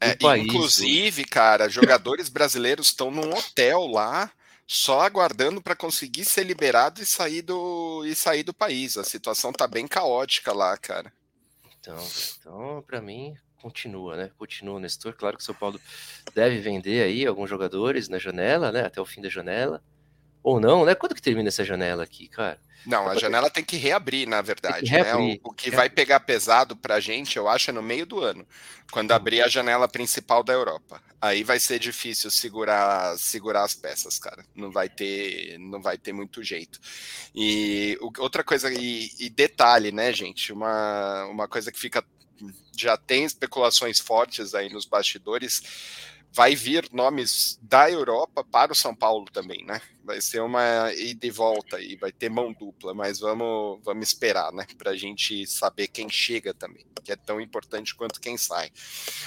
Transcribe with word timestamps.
É, 0.00 0.16
país, 0.16 0.44
inclusive, 0.44 1.24
cara, 1.24 1.68
jogadores 1.68 2.28
brasileiros 2.28 2.88
estão 2.88 3.10
num 3.10 3.34
hotel 3.34 3.86
lá 3.86 4.32
só 4.66 5.00
aguardando 5.00 5.60
para 5.60 5.76
conseguir 5.76 6.24
ser 6.24 6.44
liberado 6.44 7.02
e 7.02 7.06
sair 7.06 7.42
do 7.42 8.04
e 8.06 8.14
sair 8.14 8.42
do 8.42 8.54
país. 8.54 8.96
A 8.96 9.04
situação 9.04 9.52
tá 9.52 9.66
bem 9.66 9.86
caótica 9.86 10.52
lá, 10.52 10.76
cara. 10.76 11.12
Então, 11.78 12.08
então 12.38 12.84
para 12.86 13.00
mim 13.00 13.34
continua, 13.60 14.16
né? 14.16 14.30
Continua 14.38 14.76
o 14.76 14.80
Nestor. 14.80 15.12
Claro 15.14 15.36
que 15.36 15.42
o 15.42 15.46
São 15.46 15.54
Paulo 15.54 15.80
deve 16.34 16.60
vender 16.60 17.02
aí 17.02 17.26
alguns 17.26 17.50
jogadores 17.50 18.08
na 18.08 18.18
janela, 18.18 18.70
né? 18.72 18.86
Até 18.86 19.00
o 19.00 19.06
fim 19.06 19.20
da 19.20 19.28
janela. 19.28 19.82
Ou 20.42 20.60
não, 20.60 20.84
né? 20.84 20.94
Quando 20.94 21.14
que 21.14 21.22
termina 21.22 21.48
essa 21.48 21.64
janela 21.64 22.02
aqui, 22.02 22.28
cara? 22.28 22.58
Não, 22.86 23.08
a 23.08 23.14
janela 23.14 23.50
tem 23.50 23.62
que 23.62 23.76
reabrir, 23.76 24.26
na 24.26 24.40
verdade. 24.40 24.88
Reabrir. 24.90 25.34
Né? 25.34 25.40
O, 25.44 25.50
o, 25.50 25.52
que 25.52 25.70
vai 25.70 25.90
pegar 25.90 26.20
pesado 26.20 26.74
para 26.74 26.94
a 26.94 27.00
gente, 27.00 27.36
eu 27.36 27.48
acho, 27.48 27.70
é 27.70 27.72
no 27.72 27.82
meio 27.82 28.06
do 28.06 28.20
ano, 28.20 28.46
quando 28.90 29.12
abrir 29.12 29.42
a 29.42 29.48
janela 29.48 29.86
principal 29.86 30.42
da 30.42 30.52
Europa. 30.52 31.02
Aí 31.20 31.44
vai 31.44 31.60
ser 31.60 31.78
difícil 31.78 32.30
segurar, 32.30 33.18
segurar 33.18 33.64
as 33.64 33.74
peças, 33.74 34.18
cara. 34.18 34.42
Não 34.54 34.70
vai 34.70 34.88
ter, 34.88 35.58
não 35.58 35.82
vai 35.82 35.98
ter 35.98 36.12
muito 36.12 36.42
jeito. 36.42 36.80
E 37.34 37.98
outra 38.18 38.42
coisa 38.42 38.72
e, 38.72 39.10
e 39.18 39.28
detalhe, 39.28 39.92
né, 39.92 40.10
gente? 40.12 40.52
Uma, 40.52 41.26
uma 41.26 41.46
coisa 41.46 41.70
que 41.70 41.78
fica 41.78 42.02
já 42.74 42.96
tem 42.96 43.24
especulações 43.24 44.00
fortes 44.00 44.54
aí 44.54 44.70
nos 44.70 44.86
bastidores 44.86 45.62
vai 46.32 46.54
vir 46.54 46.88
nomes 46.92 47.58
da 47.60 47.90
Europa 47.90 48.44
para 48.44 48.72
o 48.72 48.76
São 48.76 48.94
Paulo 48.94 49.26
também, 49.32 49.64
né? 49.64 49.80
Vai 50.02 50.20
ser 50.20 50.40
uma 50.40 50.92
ida 50.94 51.26
e 51.26 51.30
volta 51.30 51.80
e 51.80 51.96
vai 51.96 52.10
ter 52.10 52.28
mão 52.28 52.52
dupla, 52.52 52.94
mas 52.94 53.20
vamos, 53.20 53.80
vamos 53.84 54.08
esperar, 54.08 54.52
né? 54.52 54.66
Para 54.78 54.92
a 54.92 54.96
gente 54.96 55.46
saber 55.46 55.88
quem 55.88 56.08
chega 56.08 56.54
também, 56.54 56.86
que 57.04 57.12
é 57.12 57.16
tão 57.16 57.40
importante 57.40 57.94
quanto 57.94 58.20
quem 58.20 58.36
sai. 58.36 58.70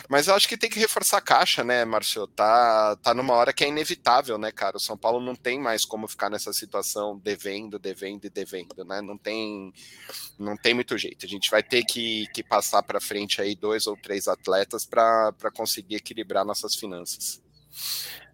Mas 0.09 0.27
eu 0.27 0.35
acho 0.35 0.47
que 0.47 0.57
tem 0.57 0.69
que 0.69 0.79
reforçar 0.79 1.17
a 1.17 1.21
caixa, 1.21 1.63
né, 1.63 1.85
Márcio? 1.85 2.25
Tá, 2.27 2.95
tá 2.97 3.13
numa 3.13 3.33
hora 3.33 3.53
que 3.53 3.63
é 3.63 3.67
inevitável, 3.67 4.37
né, 4.37 4.51
cara? 4.51 4.77
O 4.77 4.79
São 4.79 4.97
Paulo 4.97 5.19
não 5.19 5.35
tem 5.35 5.59
mais 5.59 5.85
como 5.85 6.07
ficar 6.07 6.29
nessa 6.29 6.51
situação 6.51 7.17
devendo, 7.17 7.77
devendo 7.77 8.25
e 8.25 8.29
devendo, 8.29 8.83
né? 8.83 9.01
Não 9.01 9.17
tem, 9.17 9.73
não 10.39 10.57
tem 10.57 10.73
muito 10.73 10.97
jeito. 10.97 11.25
A 11.25 11.29
gente 11.29 11.51
vai 11.51 11.61
ter 11.61 11.83
que, 11.83 12.27
que 12.33 12.43
passar 12.43 12.81
para 12.83 12.99
frente 12.99 13.41
aí 13.41 13.55
dois 13.55 13.87
ou 13.87 13.95
três 13.95 14.27
atletas 14.27 14.85
para 14.85 15.33
conseguir 15.53 15.95
equilibrar 15.95 16.43
nossas 16.43 16.75
finanças 16.75 16.92
finanças. 16.93 17.41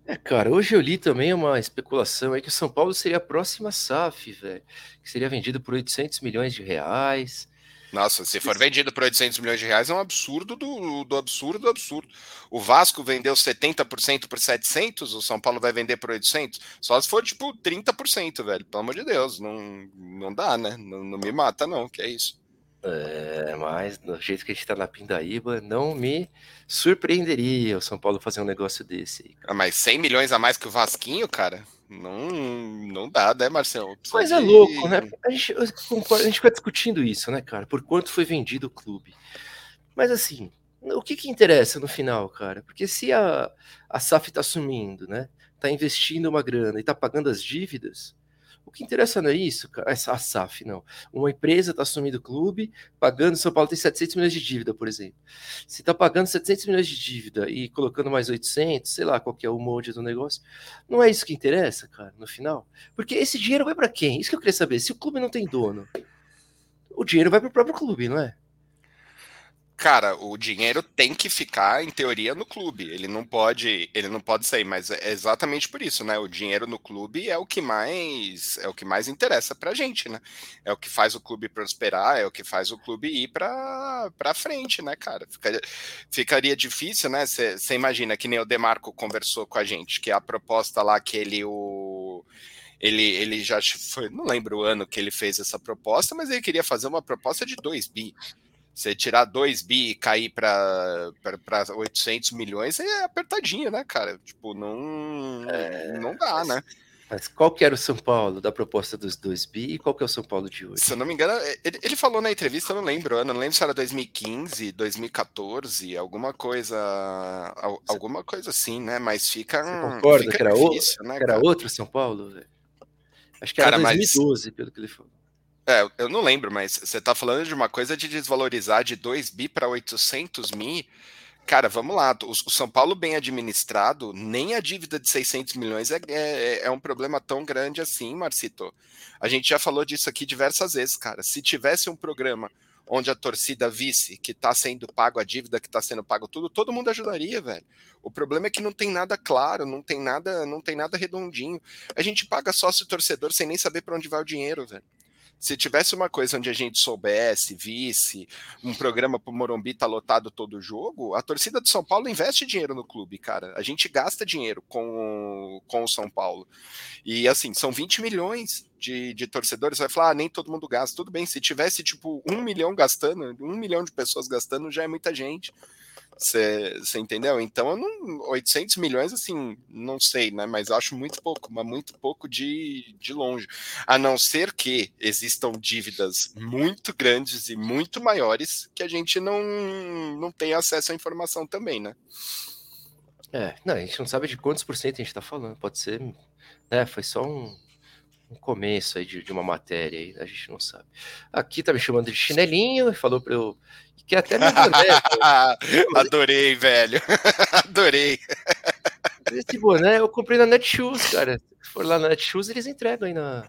É, 0.06 0.15
cara, 0.15 0.52
hoje 0.52 0.76
eu 0.76 0.82
li 0.82 0.98
também 0.98 1.34
uma 1.34 1.60
especulação 1.60 2.34
aí 2.34 2.41
que 2.41 2.50
o 2.50 2.52
São 2.52 2.67
Paulo 2.67 2.93
seria 2.93 3.17
a 3.17 3.22
próxima 3.22 3.72
SAF, 3.72 4.32
velho, 4.32 4.63
que 5.04 5.10
seria 5.10 5.30
vendido 5.30 5.62
por 5.62 5.76
800 5.76 6.19
milhões 6.22 6.54
de 6.54 6.63
reais. 6.63 7.48
Nossa, 7.93 8.24
se 8.24 8.39
for 8.39 8.58
vendido 8.58 8.91
por 8.91 9.04
800 9.04 9.39
milhões 9.39 9.60
de 9.60 9.65
reais 9.65 9.89
é 9.89 9.93
um 9.93 10.00
absurdo 10.00 10.56
do, 10.56 11.04
do 11.04 11.15
absurdo 11.15 11.60
do 11.60 11.69
absurdo. 11.69 12.08
O 12.50 12.60
Vasco 12.60 13.04
vendeu 13.04 13.34
70% 13.34 14.28
por 14.28 14.39
700, 14.39 15.13
o 15.13 15.22
São 15.22 15.39
Paulo 15.39 15.60
vai 15.60 15.72
vender 15.72 15.98
por 15.98 16.12
800? 16.12 16.60
Só 16.82 17.00
se 17.02 17.08
for 17.08 17.24
tipo 17.24 17.56
30%, 17.58 18.43
velho. 18.43 18.65
Pelo 18.65 18.82
amor 18.82 18.95
de 18.95 19.04
Deus, 19.04 19.39
não, 19.39 19.89
não 19.95 20.34
dá, 20.34 20.58
né? 20.58 20.76
Não, 20.78 21.04
não 21.04 21.17
me 21.17 21.32
mata 21.32 21.65
não, 21.65 21.89
que 21.89 22.02
é 22.02 22.08
isso. 22.08 22.39
É, 22.81 23.55
mas 23.57 23.97
do 23.97 24.19
jeito 24.21 24.45
que 24.45 24.51
a 24.51 24.55
gente 24.55 24.65
tá 24.65 24.75
na 24.75 24.87
Pindaíba, 24.87 25.59
não 25.59 25.93
me 25.93 26.29
surpreenderia 26.65 27.77
o 27.77 27.81
São 27.81 27.97
Paulo 27.97 28.21
fazer 28.21 28.41
um 28.41 28.45
negócio 28.45 28.85
desse. 28.85 29.35
Ah, 29.45 29.53
mas 29.53 29.75
100 29.75 29.99
milhões 29.99 30.31
a 30.31 30.39
mais 30.39 30.55
que 30.55 30.67
o 30.67 30.71
Vasquinho, 30.71 31.27
cara? 31.27 31.63
Não, 31.89 32.29
não 32.29 33.09
dá, 33.09 33.33
né, 33.33 33.49
Marcelo? 33.49 33.97
Mas 34.13 34.31
é 34.31 34.39
louco, 34.39 34.87
né? 34.87 35.01
A 35.25 35.29
gente, 35.31 35.53
a 35.57 36.23
gente 36.23 36.35
fica 36.35 36.51
discutindo 36.51 37.03
isso, 37.03 37.31
né, 37.31 37.41
cara? 37.41 37.65
Por 37.65 37.81
quanto 37.81 38.11
foi 38.11 38.23
vendido 38.23 38.67
o 38.67 38.69
clube. 38.69 39.13
Mas 39.95 40.11
assim, 40.11 40.51
o 40.81 41.01
que 41.01 41.15
que 41.15 41.29
interessa 41.29 41.79
no 41.79 41.87
final, 41.87 42.29
cara? 42.29 42.61
Porque 42.61 42.87
se 42.87 43.11
a, 43.11 43.51
a 43.89 43.99
SAF 43.99 44.31
tá 44.31 44.43
sumindo, 44.43 45.07
né? 45.07 45.27
Tá 45.59 45.69
investindo 45.69 46.27
uma 46.27 46.41
grana 46.41 46.79
e 46.79 46.83
tá 46.83 46.95
pagando 46.95 47.29
as 47.29 47.43
dívidas, 47.43 48.15
o 48.69 48.71
que 48.71 48.84
interessa 48.84 49.21
não 49.21 49.29
é 49.29 49.36
isso, 49.36 49.67
cara. 49.67 49.91
Essa 49.91 50.17
SAF, 50.17 50.63
não. 50.63 50.84
Uma 51.12 51.32
empresa 51.32 51.71
está 51.71 51.82
assumindo 51.82 52.17
o 52.17 52.21
clube, 52.21 52.71
pagando. 52.99 53.36
São 53.36 53.51
Paulo 53.51 53.67
tem 53.67 53.77
700 53.77 54.15
milhões 54.15 54.32
de 54.32 54.39
dívida, 54.39 54.73
por 54.73 54.88
exemplo. 54.88 55.17
Se 55.67 55.82
está 55.82 55.93
pagando 55.93 56.27
700 56.27 56.67
milhões 56.67 56.88
de 56.88 56.99
dívida 56.99 57.49
e 57.49 57.67
colocando 57.69 58.12
mais 58.12 58.29
800, 58.29 58.91
sei 58.91 59.05
lá 59.05 59.19
qual 59.19 59.36
que 59.36 59.45
é 59.45 59.49
o 59.49 59.58
molde 59.58 59.91
do 59.91 60.03
negócio, 60.03 60.41
não 60.88 61.01
é 61.01 61.10
isso 61.10 61.25
que 61.25 61.34
interessa, 61.34 61.88
cara, 61.88 62.13
no 62.17 62.27
final. 62.27 62.67
Porque 62.95 63.15
esse 63.15 63.39
dinheiro 63.39 63.65
vai 63.65 63.73
para 63.73 63.89
quem? 63.89 64.21
Isso 64.21 64.29
que 64.29 64.36
eu 64.36 64.39
queria 64.39 64.53
saber. 64.53 64.79
Se 64.79 64.91
o 64.91 64.95
clube 64.95 65.19
não 65.19 65.29
tem 65.29 65.45
dono, 65.45 65.88
o 66.91 67.03
dinheiro 67.03 67.32
vai 67.32 67.39
para 67.39 67.49
o 67.49 67.53
próprio 67.53 67.75
clube, 67.75 68.08
não 68.08 68.19
é? 68.19 68.36
Cara, 69.79 70.13
o 70.17 70.37
dinheiro 70.37 70.83
tem 70.83 71.15
que 71.15 71.29
ficar, 71.29 71.81
em 71.83 71.89
teoria, 71.89 72.35
no 72.35 72.45
clube. 72.45 72.83
Ele 72.89 73.07
não 73.07 73.23
pode, 73.25 73.89
ele 73.93 74.09
não 74.09 74.19
pode 74.19 74.45
sair, 74.45 74.65
mas 74.65 74.91
é 74.91 75.09
exatamente 75.09 75.69
por 75.69 75.81
isso, 75.81 76.03
né? 76.03 76.19
O 76.19 76.27
dinheiro 76.27 76.67
no 76.67 76.77
clube 76.77 77.29
é 77.29 77.37
o 77.37 77.45
que 77.45 77.61
mais 77.61 78.57
é 78.57 78.67
o 78.67 78.73
que 78.73 78.83
mais 78.83 79.07
interessa 79.07 79.55
pra 79.55 79.73
gente, 79.73 80.09
né? 80.09 80.19
É 80.65 80.73
o 80.73 80.77
que 80.77 80.89
faz 80.89 81.15
o 81.15 81.21
clube 81.21 81.47
prosperar, 81.47 82.17
é 82.19 82.25
o 82.25 82.31
que 82.31 82.43
faz 82.43 82.71
o 82.71 82.77
clube 82.77 83.07
ir 83.07 83.29
pra, 83.29 84.11
pra 84.17 84.33
frente, 84.33 84.81
né, 84.81 84.97
cara? 84.97 85.25
Ficaria, 85.29 85.61
ficaria 86.11 86.55
difícil, 86.57 87.09
né? 87.09 87.25
Você 87.25 87.73
imagina 87.73 88.17
que 88.17 88.27
nem 88.27 88.39
o 88.39 88.45
Demarco 88.45 88.91
conversou 88.91 89.47
com 89.47 89.59
a 89.59 89.63
gente, 89.63 90.01
que 90.01 90.11
a 90.11 90.19
proposta 90.19 90.83
lá 90.83 90.99
que 90.99 91.15
ele 91.15 91.43
o 91.45 92.23
ele, 92.81 93.03
ele 93.03 93.43
já 93.43 93.59
foi, 93.61 94.09
não 94.09 94.25
lembro 94.25 94.59
o 94.59 94.63
ano 94.63 94.87
que 94.87 94.99
ele 94.99 95.11
fez 95.11 95.39
essa 95.39 95.59
proposta, 95.59 96.15
mas 96.15 96.29
ele 96.29 96.41
queria 96.41 96.63
fazer 96.63 96.87
uma 96.87 97.01
proposta 97.01 97.45
de 97.45 97.55
2 97.55 97.87
bi. 97.87 98.13
Você 98.73 98.95
tirar 98.95 99.25
2 99.25 99.62
bi 99.62 99.89
e 99.89 99.95
cair 99.95 100.29
para 100.29 101.12
800 101.75 102.32
milhões 102.32 102.79
é 102.79 103.03
apertadinho, 103.03 103.69
né, 103.69 103.84
cara? 103.86 104.17
Tipo, 104.23 104.53
não, 104.53 105.45
é, 105.49 105.99
não 105.99 106.15
dá, 106.15 106.36
mas, 106.36 106.47
né? 106.47 106.63
Mas 107.10 107.27
qual 107.27 107.49
que 107.49 107.65
era 107.65 107.73
o 107.73 107.77
São 107.77 107.95
Paulo 107.95 108.39
da 108.39 108.51
proposta 108.51 108.95
dos 108.95 109.15
2 109.15 109.45
bi 109.45 109.73
e 109.73 109.79
qual 109.79 109.95
que 109.95 110.03
é 110.03 110.05
o 110.05 110.10
São 110.10 110.23
Paulo 110.23 110.47
de 110.47 110.65
hoje? 110.65 110.84
Se 110.84 110.93
eu 110.93 110.97
não 110.97 111.05
me 111.05 111.13
engano, 111.13 111.34
ele, 111.63 111.79
ele 111.82 111.95
falou 111.95 112.21
na 112.21 112.32
entrevista, 112.32 112.71
eu 112.71 112.77
não 112.77 112.84
lembro, 112.84 113.17
eu 113.17 113.25
não 113.25 113.36
lembro 113.36 113.55
se 113.55 113.63
era 113.63 113.73
2015, 113.73 114.71
2014, 114.73 115.97
alguma 115.97 116.34
coisa, 116.34 116.77
alguma 117.88 118.23
coisa 118.23 118.51
assim, 118.51 118.79
né? 118.79 118.99
Mas 118.99 119.27
fica. 119.27 119.63
Você 119.63 119.95
concorda 119.95 120.25
fica 120.25 120.38
que 120.38 120.43
era, 120.43 120.53
difícil, 120.53 120.97
o, 121.01 121.08
né, 121.08 121.17
que 121.17 121.23
era 121.23 121.39
outro 121.39 121.67
São 121.67 121.88
Paulo? 121.88 122.32
Acho 123.41 123.55
que 123.55 123.62
era 123.62 123.71
cara, 123.71 123.84
2012, 123.84 124.45
mas... 124.45 124.55
pelo 124.55 124.71
que 124.71 124.79
ele 124.79 124.88
falou. 124.88 125.18
É, 125.69 125.88
eu 125.99 126.10
não 126.10 126.21
lembro, 126.21 126.51
mas 126.51 126.79
você 126.84 126.99
tá 126.99 127.13
falando 127.13 127.45
de 127.45 127.53
uma 127.53 127.69
coisa 127.69 127.95
de 127.95 128.08
desvalorizar 128.08 128.84
de 128.84 128.95
2 128.95 129.29
bi 129.29 129.47
para 129.47 129.67
800 129.67 130.49
mil. 130.49 130.84
Cara, 131.45 131.69
vamos 131.69 131.95
lá. 131.95 132.17
O, 132.23 132.34
São 132.49 132.67
Paulo 132.67 132.95
bem 132.95 133.15
administrado, 133.15 134.12
nem 134.12 134.55
a 134.55 134.60
dívida 134.60 134.99
de 134.99 135.08
600 135.08 135.53
milhões 135.53 135.91
é, 135.91 135.99
é, 136.08 136.62
é 136.63 136.71
um 136.71 136.79
problema 136.79 137.21
tão 137.21 137.45
grande 137.45 137.82
assim, 137.82 138.15
Marcito. 138.15 138.73
A 139.21 139.27
gente 139.27 139.47
já 139.47 139.60
falou 139.60 139.86
disso 139.86 140.10
aqui 140.10 140.25
diversas 140.25 140.73
vezes, 140.73 140.97
cara. 140.97 141.21
Se 141.21 141.39
tivesse 141.39 141.88
um 141.88 141.95
programa 141.95 142.49
onde 142.88 143.12
a 143.12 143.15
torcida 143.15 143.69
visse 143.69 144.17
que 144.17 144.32
está 144.32 144.55
sendo 144.55 144.88
pago 144.88 145.19
a 145.19 145.23
dívida, 145.23 145.60
que 145.60 145.67
está 145.67 145.84
sendo 145.84 146.03
pago 146.03 146.27
tudo, 146.27 146.49
todo 146.49 146.73
mundo 146.73 146.89
ajudaria, 146.89 147.39
velho. 147.39 147.65
O 148.01 148.10
problema 148.10 148.47
é 148.47 148.49
que 148.49 148.60
não 148.60 148.71
tem 148.71 148.89
nada 148.89 149.15
claro, 149.15 149.67
não 149.67 149.84
tem 149.84 150.01
nada, 150.01 150.47
não 150.47 150.62
tem 150.62 150.75
nada 150.75 150.97
redondinho. 150.97 151.62
A 151.95 152.01
gente 152.01 152.25
paga 152.25 152.51
sócio 152.51 152.88
torcedor 152.88 153.32
sem 153.32 153.45
nem 153.45 153.58
saber 153.58 153.84
para 153.84 153.95
onde 153.95 154.08
vai 154.08 154.19
o 154.19 154.25
dinheiro, 154.25 154.65
velho. 154.65 154.84
Se 155.39 155.56
tivesse 155.56 155.95
uma 155.95 156.10
coisa 156.10 156.38
onde 156.38 156.49
a 156.49 156.54
gente 156.54 156.78
soubesse, 156.78 157.56
visse, 157.56 158.28
um 158.62 158.73
programa 158.73 159.17
para 159.17 159.32
o 159.32 159.34
Morumbi 159.34 159.73
tá 159.73 159.86
lotado 159.86 160.30
todo 160.30 160.62
jogo, 160.62 161.15
a 161.15 161.21
torcida 161.21 161.62
do 161.62 161.69
São 161.69 161.84
Paulo 161.84 162.10
investe 162.10 162.45
dinheiro 162.45 162.75
no 162.75 162.84
clube, 162.84 163.17
cara. 163.17 163.54
A 163.56 163.62
gente 163.62 163.88
gasta 163.88 164.25
dinheiro 164.25 164.62
com, 164.67 165.62
com 165.65 165.84
o 165.84 165.88
São 165.88 166.10
Paulo. 166.10 166.45
E 167.06 167.25
assim, 167.25 167.54
são 167.54 167.71
20 167.71 168.02
milhões 168.02 168.65
de, 168.78 169.13
de 169.13 169.28
torcedores. 169.28 169.80
Vai 169.80 169.88
falar, 169.88 170.12
ah, 170.12 170.13
nem 170.13 170.28
todo 170.28 170.52
mundo 170.52 170.67
gasta. 170.67 170.97
Tudo 170.97 171.10
bem, 171.10 171.25
se 171.25 171.39
tivesse 171.39 171.84
tipo 171.84 172.21
um 172.30 172.41
milhão 172.41 172.75
gastando, 172.75 173.36
um 173.39 173.56
milhão 173.56 173.84
de 173.84 173.93
pessoas 173.93 174.28
gastando, 174.28 174.69
já 174.69 174.84
é 174.84 174.88
muita 174.88 175.15
gente. 175.15 175.54
Você 176.19 176.99
entendeu? 176.99 177.39
Então, 177.39 177.77
não, 177.77 178.29
800 178.29 178.75
milhões, 178.75 179.13
assim, 179.13 179.58
não 179.69 179.97
sei, 179.97 180.32
né? 180.32 180.45
Mas 180.45 180.69
acho 180.69 180.93
muito 180.93 181.21
pouco, 181.21 181.51
mas 181.51 181.65
muito 181.65 181.97
pouco 181.97 182.27
de, 182.27 182.93
de 182.99 183.13
longe. 183.13 183.47
A 183.88 183.97
não 183.97 184.17
ser 184.17 184.51
que 184.51 184.91
existam 184.99 185.53
dívidas 185.53 186.34
muito 186.36 186.93
grandes 186.93 187.47
e 187.47 187.55
muito 187.55 188.03
maiores 188.03 188.69
que 188.75 188.84
a 188.84 188.88
gente 188.88 189.17
não, 189.21 189.41
não 190.19 190.29
tem 190.29 190.53
acesso 190.53 190.91
à 190.91 190.95
informação 190.95 191.47
também, 191.47 191.79
né? 191.79 191.95
É, 193.32 193.55
não, 193.63 193.75
a 193.75 193.79
gente 193.79 193.97
não 193.97 194.05
sabe 194.05 194.27
de 194.27 194.36
quantos 194.36 194.65
por 194.65 194.75
cento 194.75 194.95
a 194.95 194.97
gente 194.97 195.08
está 195.08 195.21
falando. 195.21 195.55
Pode 195.55 195.79
ser, 195.79 196.01
né? 196.69 196.86
Foi 196.86 197.03
só 197.03 197.23
um, 197.23 197.58
um 198.29 198.35
começo 198.35 198.97
aí 198.97 199.05
de, 199.05 199.23
de, 199.23 199.31
uma 199.31 199.43
matéria 199.43 199.99
aí, 199.99 200.15
a 200.19 200.25
gente 200.25 200.49
não 200.49 200.59
sabe. 200.59 200.85
Aqui 201.31 201.63
tá 201.63 201.73
me 201.73 201.79
chamando 201.79 202.05
de 202.05 202.15
chinelinho, 202.15 202.93
falou 202.93 203.19
para 203.19 203.33
eu 203.33 203.57
que 204.09 204.15
até 204.15 204.39
meu 204.39 204.51
boné. 204.51 204.77
Adorei, 205.95 206.55
velho. 206.55 206.99
Adorei. 207.53 208.19
Esse 209.31 209.59
boné 209.59 209.99
eu 209.99 210.09
comprei 210.09 210.37
na 210.37 210.47
Netshoes, 210.47 211.11
cara. 211.11 211.39
Se 211.61 211.69
for 211.69 211.85
lá 211.85 211.99
na 211.99 212.09
Netshoes, 212.09 212.49
eles 212.49 212.65
entregam 212.65 213.07
aí 213.07 213.13
na, 213.13 213.47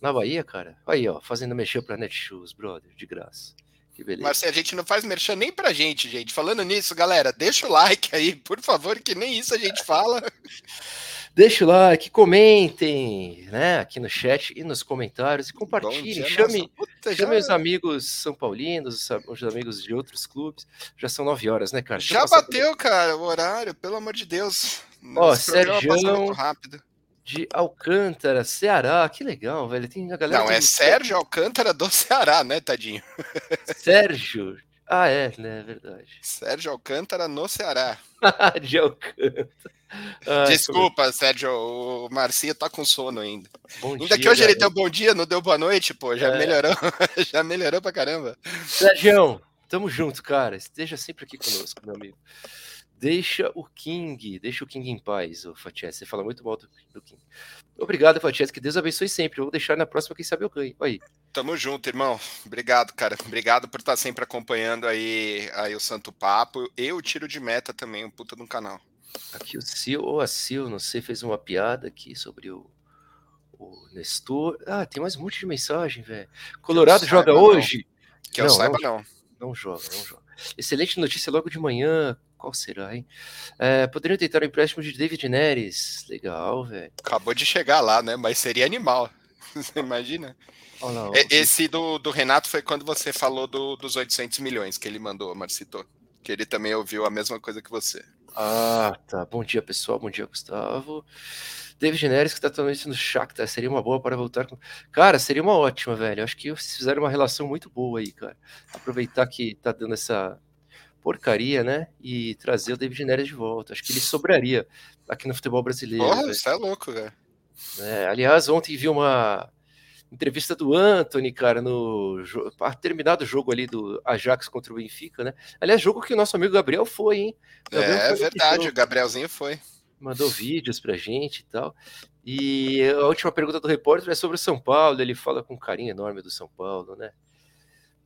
na 0.00 0.12
Bahia, 0.12 0.42
cara. 0.42 0.76
Aí, 0.84 1.08
ó, 1.08 1.20
fazendo 1.20 1.54
mexer 1.54 1.80
pra 1.82 1.96
Netshoes, 1.96 2.52
brother, 2.52 2.90
de 2.96 3.06
graça. 3.06 3.54
Que 3.94 4.04
beleza. 4.04 4.28
Mas 4.28 4.42
a 4.44 4.52
gente 4.52 4.76
não 4.76 4.84
faz 4.84 5.04
merchan 5.04 5.36
nem 5.36 5.52
pra 5.52 5.72
gente, 5.72 6.08
gente. 6.08 6.32
Falando 6.32 6.62
nisso, 6.62 6.94
galera, 6.94 7.32
deixa 7.32 7.66
o 7.66 7.70
like 7.70 8.14
aí, 8.14 8.34
por 8.34 8.60
favor, 8.60 8.98
que 9.00 9.14
nem 9.14 9.38
isso 9.38 9.54
a 9.54 9.58
gente 9.58 9.84
fala. 9.84 10.22
Deixe 11.38 11.62
o 11.62 11.68
like, 11.68 12.10
comentem, 12.10 13.46
né, 13.52 13.78
aqui 13.78 14.00
no 14.00 14.10
chat 14.10 14.52
e 14.56 14.64
nos 14.64 14.82
comentários 14.82 15.50
e 15.50 15.52
compartilhem. 15.52 16.28
chame, 16.28 16.68
Puta, 16.76 17.14
chame 17.14 17.34
já... 17.34 17.38
os 17.38 17.48
amigos 17.48 18.10
são 18.10 18.34
paulinos, 18.34 19.08
os 19.28 19.42
amigos 19.44 19.80
de 19.80 19.94
outros 19.94 20.26
clubes. 20.26 20.66
Já 20.96 21.08
são 21.08 21.24
nove 21.24 21.48
horas, 21.48 21.70
né, 21.70 21.80
cara? 21.80 22.00
Já 22.00 22.26
bateu, 22.26 22.70
por... 22.70 22.78
cara, 22.78 23.16
o 23.16 23.22
horário, 23.22 23.72
pelo 23.72 23.94
amor 23.94 24.14
de 24.14 24.26
Deus. 24.26 24.80
Ó, 25.16 25.32
Sérgio 25.36 25.96
de 27.22 27.46
Alcântara, 27.54 28.42
Ceará. 28.42 29.08
Que 29.08 29.22
legal, 29.22 29.68
velho. 29.68 29.88
Tem 29.88 30.12
a 30.12 30.16
galera 30.16 30.42
Não, 30.42 30.50
é 30.50 30.60
Sérgio 30.60 31.16
Alcântara 31.16 31.72
do 31.72 31.88
Ceará, 31.88 32.42
né, 32.42 32.60
tadinho? 32.60 33.00
Sérgio. 33.76 34.58
Ah, 34.88 35.08
é, 35.08 35.32
né, 35.36 35.60
é 35.60 35.62
verdade. 35.62 36.18
Sérgio 36.22 36.70
Alcântara 36.70 37.28
no 37.28 37.46
Ceará. 37.48 37.98
de 38.62 38.78
Alcântara. 38.78 39.48
Ai, 40.26 40.46
Desculpa, 40.46 41.02
como... 41.02 41.12
Sérgio, 41.12 41.50
o 41.50 42.08
Marcinho 42.10 42.54
tá 42.54 42.68
com 42.68 42.84
sono 42.84 43.20
ainda. 43.20 43.48
Bom 43.80 43.92
ainda 43.92 44.06
dia, 44.06 44.18
que 44.18 44.28
hoje 44.28 44.40
galera. 44.40 44.52
ele 44.52 44.58
deu 44.58 44.70
bom 44.70 44.88
dia, 44.88 45.14
não 45.14 45.24
deu 45.24 45.40
boa 45.40 45.56
noite, 45.56 45.94
pô, 45.94 46.14
já 46.16 46.28
é. 46.28 46.38
melhorou, 46.38 46.72
já 47.32 47.42
melhorou 47.42 47.80
pra 47.80 47.92
caramba. 47.92 48.36
Sérgio, 48.66 49.40
tamo 49.68 49.88
junto, 49.88 50.22
cara. 50.22 50.56
Esteja 50.56 50.96
sempre 50.96 51.24
aqui 51.24 51.38
conosco, 51.38 51.80
meu 51.84 51.94
amigo. 51.94 52.16
Deixa 52.98 53.52
o 53.54 53.64
King, 53.64 54.40
deixa 54.40 54.64
o 54.64 54.66
King 54.66 54.90
em 54.90 54.98
paz, 54.98 55.44
o 55.44 55.54
Fatias. 55.54 55.94
Você 55.94 56.04
fala 56.04 56.24
muito 56.24 56.42
mal 56.42 56.56
do, 56.56 56.68
do 56.92 57.00
King. 57.00 57.22
Obrigado, 57.78 58.20
Fatias, 58.20 58.50
que 58.50 58.60
Deus 58.60 58.76
abençoe 58.76 59.08
sempre. 59.08 59.38
Eu 59.38 59.44
vou 59.44 59.52
deixar 59.52 59.76
na 59.76 59.86
próxima, 59.86 60.16
quem 60.16 60.24
sabe 60.24 60.44
eu 60.44 60.50
ganho. 60.50 60.74
Aí. 60.80 61.00
Tamo 61.32 61.56
junto, 61.56 61.88
irmão. 61.88 62.18
Obrigado, 62.44 62.92
cara. 62.92 63.16
Obrigado 63.24 63.68
por 63.68 63.78
estar 63.78 63.96
sempre 63.96 64.24
acompanhando 64.24 64.84
aí, 64.84 65.48
aí 65.54 65.76
o 65.76 65.80
Santo 65.80 66.10
Papo. 66.10 66.68
Eu 66.76 66.96
o 66.96 67.02
tiro 67.02 67.28
de 67.28 67.38
meta 67.38 67.72
também, 67.72 68.04
um 68.04 68.10
puta 68.10 68.34
no 68.34 68.48
canal. 68.48 68.80
Aqui 69.32 69.56
o 69.56 69.62
Sil, 69.62 70.02
ou 70.02 70.20
a 70.20 70.26
Sil, 70.26 70.68
não 70.68 70.80
sei, 70.80 71.00
fez 71.00 71.22
uma 71.22 71.38
piada 71.38 71.86
aqui 71.86 72.16
sobre 72.16 72.50
o, 72.50 72.68
o 73.52 73.88
Nestor. 73.92 74.58
Ah, 74.66 74.84
tem 74.84 75.00
mais 75.00 75.14
um 75.14 75.20
monte 75.20 75.38
de 75.38 75.46
mensagem, 75.46 76.02
velho. 76.02 76.28
Colorado 76.60 77.06
joga 77.06 77.32
hoje? 77.32 77.86
Não. 77.86 78.32
Que 78.32 78.40
eu 78.40 78.46
não, 78.46 78.54
saiba, 78.54 78.78
não. 78.82 78.96
Não, 78.96 79.04
não 79.40 79.54
joga, 79.54 79.84
não 79.92 80.04
joga. 80.04 80.22
Excelente 80.56 80.98
notícia 80.98 81.30
logo 81.30 81.48
de 81.48 81.60
manhã. 81.60 82.18
Qual 82.38 82.54
será, 82.54 82.94
hein? 82.94 83.04
É, 83.58 83.86
poderiam 83.88 84.16
tentar 84.16 84.42
o 84.42 84.44
empréstimo 84.44 84.82
de 84.82 84.96
David 84.96 85.28
Neres. 85.28 86.06
Legal, 86.08 86.64
velho. 86.64 86.92
Acabou 87.04 87.34
de 87.34 87.44
chegar 87.44 87.80
lá, 87.80 88.00
né? 88.00 88.16
Mas 88.16 88.38
seria 88.38 88.64
animal. 88.64 89.10
Você 89.54 89.80
imagina? 89.80 90.36
Olá, 90.80 91.10
Esse 91.28 91.66
do, 91.66 91.98
do 91.98 92.12
Renato 92.12 92.48
foi 92.48 92.62
quando 92.62 92.84
você 92.84 93.12
falou 93.12 93.48
do, 93.48 93.74
dos 93.74 93.96
800 93.96 94.38
milhões 94.38 94.78
que 94.78 94.86
ele 94.86 95.00
mandou, 95.00 95.34
Marcito. 95.34 95.84
Que 96.22 96.30
ele 96.30 96.46
também 96.46 96.72
ouviu 96.72 97.04
a 97.04 97.10
mesma 97.10 97.40
coisa 97.40 97.60
que 97.60 97.68
você. 97.68 98.04
Ah, 98.36 98.96
tá. 99.08 99.24
Bom 99.24 99.42
dia, 99.42 99.60
pessoal. 99.60 99.98
Bom 99.98 100.08
dia, 100.08 100.26
Gustavo. 100.26 101.04
David 101.80 102.08
Neres, 102.08 102.34
que 102.34 102.40
tá 102.40 102.46
atualmente 102.48 102.86
no 102.86 102.94
Shakhtar, 102.94 103.46
seria 103.48 103.70
uma 103.70 103.82
boa 103.82 104.00
para 104.00 104.16
voltar 104.16 104.46
com... 104.46 104.58
Cara, 104.90 105.18
seria 105.18 105.42
uma 105.42 105.56
ótima, 105.56 105.94
velho. 105.94 106.22
Acho 106.22 106.36
que 106.36 106.50
vocês 106.50 106.76
fizeram 106.76 107.02
uma 107.02 107.10
relação 107.10 107.46
muito 107.46 107.70
boa 107.70 108.00
aí, 108.00 108.12
cara. 108.12 108.36
Aproveitar 108.72 109.26
que 109.26 109.56
tá 109.56 109.72
dando 109.72 109.94
essa 109.94 110.38
porcaria, 111.02 111.62
né? 111.64 111.88
E 112.00 112.34
trazer 112.36 112.72
o 112.72 112.76
David 112.76 113.04
Neres 113.04 113.28
de 113.28 113.34
volta. 113.34 113.72
Acho 113.72 113.82
que 113.82 113.92
ele 113.92 114.00
sobraria 114.00 114.66
aqui 115.08 115.26
no 115.28 115.34
futebol 115.34 115.62
brasileiro. 115.62 116.04
Porra, 116.04 116.26
você 116.26 116.48
é 116.48 116.54
louco, 116.54 116.92
velho. 116.92 117.12
É, 117.80 118.06
aliás, 118.06 118.48
ontem 118.48 118.76
vi 118.76 118.88
uma 118.88 119.50
entrevista 120.10 120.54
do 120.54 120.74
Anthony, 120.74 121.32
cara, 121.32 121.60
no 121.60 122.22
terminado 122.80 123.24
o 123.24 123.26
jogo 123.26 123.52
ali 123.52 123.66
do 123.66 124.00
Ajax 124.04 124.48
contra 124.48 124.72
o 124.72 124.76
Benfica, 124.76 125.22
né? 125.22 125.34
Aliás, 125.60 125.80
jogo 125.80 126.00
que 126.00 126.14
o 126.14 126.16
nosso 126.16 126.36
amigo 126.36 126.54
Gabriel 126.54 126.86
foi, 126.86 127.18
hein? 127.18 127.36
Gabriel 127.70 127.96
é 127.96 128.08
foi 128.08 128.16
verdade, 128.16 128.68
o 128.68 128.72
Gabrielzinho 128.72 129.28
foi. 129.28 129.58
Mandou 130.00 130.28
vídeos 130.28 130.78
pra 130.78 130.96
gente 130.96 131.40
e 131.40 131.44
tal. 131.44 131.74
E 132.24 132.88
a 132.90 133.06
última 133.06 133.32
pergunta 133.32 133.58
do 133.58 133.66
repórter 133.66 134.10
é 134.10 134.14
sobre 134.14 134.36
o 134.36 134.38
São 134.38 134.58
Paulo. 134.58 135.00
Ele 135.00 135.14
fala 135.14 135.42
com 135.42 135.54
um 135.54 135.58
carinho 135.58 135.90
enorme 135.90 136.22
do 136.22 136.30
São 136.30 136.48
Paulo, 136.48 136.94
né? 136.94 137.10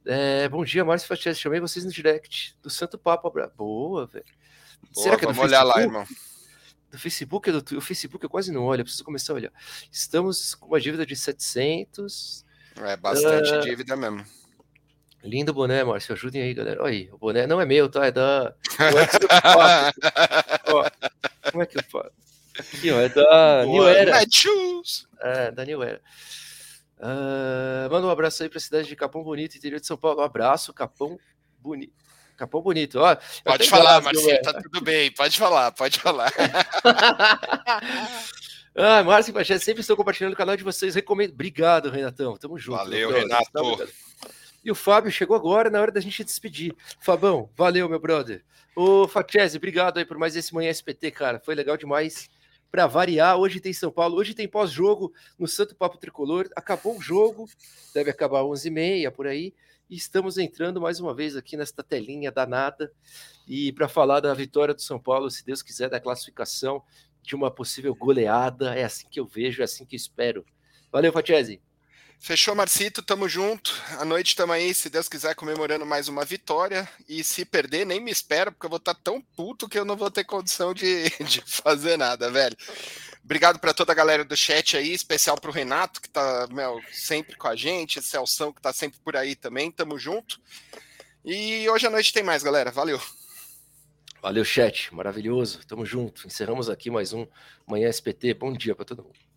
É, 0.04 0.48
bom 0.48 0.64
dia, 0.64 0.84
Márcio 0.84 1.08
Fatias. 1.08 1.38
Chamei 1.38 1.60
vocês 1.60 1.84
no 1.84 1.90
direct 1.90 2.56
do 2.62 2.70
Santo 2.70 2.98
Papo. 2.98 3.32
Boa, 3.56 4.06
velho. 4.06 4.24
Será 4.92 5.16
que 5.16 5.24
é 5.24 5.28
do 5.28 5.34
vamos 5.34 5.50
olhar 5.50 5.62
lá, 5.62 5.80
irmão 5.80 6.06
do 6.92 6.98
Facebook, 6.98 7.50
do, 7.50 7.78
o 7.78 7.80
Facebook 7.80 8.22
eu 8.22 8.28
quase 8.28 8.52
não 8.52 8.64
olho, 8.64 8.82
eu 8.82 8.84
preciso 8.84 9.02
começar 9.02 9.32
a 9.32 9.36
olhar. 9.36 9.52
Estamos 9.90 10.54
com 10.54 10.66
uma 10.66 10.78
dívida 10.78 11.06
de 11.06 11.16
700. 11.16 12.44
É 12.76 12.96
bastante 12.98 13.50
uh, 13.50 13.60
dívida 13.62 13.96
mesmo. 13.96 14.22
Lindo 15.24 15.54
boné, 15.54 15.82
Márcio. 15.82 16.12
Ajudem 16.12 16.42
aí, 16.42 16.52
galera. 16.52 16.82
Olha 16.82 16.92
aí, 16.92 17.08
o 17.10 17.16
boné 17.16 17.46
não 17.46 17.60
é 17.60 17.64
meu, 17.64 17.88
tá? 17.88 18.06
É 18.06 18.12
da. 18.12 18.54
ó, 20.66 20.90
como 21.50 21.62
é 21.62 21.66
que 21.66 21.78
eu 21.78 21.84
faço? 21.84 22.12
Aqui, 22.58 22.90
ó, 22.90 23.00
é 23.00 23.08
da 23.08 23.64
New 23.64 23.88
Era. 23.88 24.22
É, 25.20 25.50
da 25.50 25.64
New 25.64 25.82
Era. 25.82 26.00
Uh, 27.02 27.90
manda 27.90 28.06
um 28.06 28.10
abraço 28.10 28.44
aí 28.44 28.48
para 28.48 28.58
a 28.58 28.60
cidade 28.60 28.86
de 28.86 28.94
Capão 28.94 29.24
Bonito, 29.24 29.56
interior 29.56 29.80
de 29.80 29.86
São 29.86 29.96
Paulo. 29.96 30.20
Um 30.20 30.24
abraço, 30.24 30.72
Capão 30.72 31.18
Bonito. 31.58 31.92
Capão 32.36 32.62
bonito. 32.62 32.98
Ó, 32.98 33.16
pode 33.44 33.68
falar, 33.68 34.00
Marcinho, 34.00 34.40
tá 34.42 34.54
tudo 34.54 34.80
bem. 34.80 35.12
Pode 35.12 35.38
falar, 35.38 35.70
pode 35.70 36.00
falar. 36.00 36.32
ah, 38.74 39.04
Márcio 39.04 39.30
e 39.30 39.34
Pachê, 39.34 39.58
sempre 39.60 39.82
estou 39.82 39.96
compartilhando 39.96 40.32
o 40.32 40.36
canal 40.36 40.56
de 40.56 40.64
vocês. 40.64 40.94
Recomendo. 40.94 41.32
Obrigado, 41.32 41.90
Renatão. 41.90 42.36
Tamo 42.36 42.58
junto. 42.58 42.78
Valeu, 42.78 43.12
Renato. 43.12 43.88
E 44.64 44.70
o 44.70 44.74
Fábio 44.74 45.12
chegou 45.12 45.36
agora 45.36 45.70
na 45.70 45.80
hora 45.80 45.92
da 45.92 46.00
gente 46.00 46.24
despedir. 46.24 46.74
Fabão, 46.98 47.48
valeu, 47.56 47.88
meu 47.88 48.00
brother. 48.00 48.42
Ô, 48.74 49.06
Fachese, 49.06 49.56
obrigado 49.56 49.98
aí 49.98 50.04
por 50.04 50.18
mais 50.18 50.34
esse 50.34 50.54
Manhã 50.54 50.70
SPT, 50.70 51.10
cara. 51.10 51.38
Foi 51.38 51.54
legal 51.54 51.76
demais. 51.76 52.30
Para 52.72 52.86
variar, 52.86 53.36
hoje 53.36 53.60
tem 53.60 53.70
São 53.70 53.92
Paulo, 53.92 54.16
hoje 54.16 54.32
tem 54.32 54.48
pós-jogo 54.48 55.12
no 55.38 55.46
Santo 55.46 55.76
Papo 55.76 55.98
Tricolor. 55.98 56.48
Acabou 56.56 56.96
o 56.96 57.02
jogo, 57.02 57.46
deve 57.92 58.10
acabar 58.10 58.40
às 58.40 58.46
11h30 58.46 59.10
por 59.10 59.26
aí. 59.26 59.54
E 59.90 59.94
estamos 59.94 60.38
entrando 60.38 60.80
mais 60.80 60.98
uma 60.98 61.12
vez 61.12 61.36
aqui 61.36 61.54
nesta 61.54 61.82
telinha 61.82 62.32
danada 62.32 62.90
e 63.46 63.72
para 63.72 63.88
falar 63.88 64.20
da 64.20 64.32
vitória 64.32 64.72
do 64.72 64.80
São 64.80 64.98
Paulo, 64.98 65.30
se 65.30 65.44
Deus 65.44 65.60
quiser, 65.60 65.90
da 65.90 66.00
classificação 66.00 66.82
de 67.22 67.36
uma 67.36 67.50
possível 67.50 67.94
goleada. 67.94 68.74
É 68.74 68.84
assim 68.84 69.06
que 69.06 69.20
eu 69.20 69.26
vejo, 69.26 69.60
é 69.60 69.66
assim 69.66 69.84
que 69.84 69.94
espero. 69.94 70.42
Valeu, 70.90 71.12
Fatiese. 71.12 71.60
Fechou, 72.22 72.54
Marcito, 72.54 73.02
tamo 73.02 73.28
junto. 73.28 73.74
À 73.98 74.04
noite 74.04 74.36
tamo 74.36 74.52
aí, 74.52 74.72
se 74.72 74.88
Deus 74.88 75.08
quiser, 75.08 75.34
comemorando 75.34 75.84
mais 75.84 76.06
uma 76.06 76.24
vitória. 76.24 76.88
E 77.08 77.24
se 77.24 77.44
perder, 77.44 77.84
nem 77.84 77.98
me 77.98 78.12
espera, 78.12 78.52
porque 78.52 78.64
eu 78.64 78.70
vou 78.70 78.76
estar 78.76 78.94
tá 78.94 79.00
tão 79.02 79.20
puto 79.20 79.68
que 79.68 79.76
eu 79.76 79.84
não 79.84 79.96
vou 79.96 80.08
ter 80.08 80.22
condição 80.22 80.72
de, 80.72 81.10
de 81.26 81.42
fazer 81.44 81.96
nada, 81.96 82.30
velho. 82.30 82.56
Obrigado 83.24 83.58
para 83.58 83.74
toda 83.74 83.90
a 83.90 83.94
galera 83.94 84.24
do 84.24 84.36
chat 84.36 84.76
aí, 84.76 84.92
especial 84.92 85.36
para 85.36 85.50
o 85.50 85.52
Renato, 85.52 86.00
que 86.00 86.06
está 86.06 86.46
sempre 86.92 87.34
com 87.34 87.48
a 87.48 87.56
gente, 87.56 88.00
Celção, 88.00 88.52
que 88.52 88.60
está 88.60 88.72
sempre 88.72 89.00
por 89.00 89.16
aí 89.16 89.34
também. 89.34 89.72
Tamo 89.72 89.98
junto. 89.98 90.40
E 91.24 91.68
hoje 91.68 91.88
à 91.88 91.90
noite 91.90 92.12
tem 92.12 92.22
mais, 92.22 92.44
galera. 92.44 92.70
Valeu. 92.70 93.00
Valeu, 94.22 94.44
chat. 94.44 94.94
Maravilhoso. 94.94 95.66
Tamo 95.66 95.84
junto. 95.84 96.24
Encerramos 96.24 96.70
aqui 96.70 96.88
mais 96.88 97.12
um 97.12 97.26
Manhã 97.66 97.90
SPT. 97.90 98.32
Bom 98.34 98.52
dia 98.52 98.76
para 98.76 98.84
todo 98.84 99.02
mundo. 99.02 99.31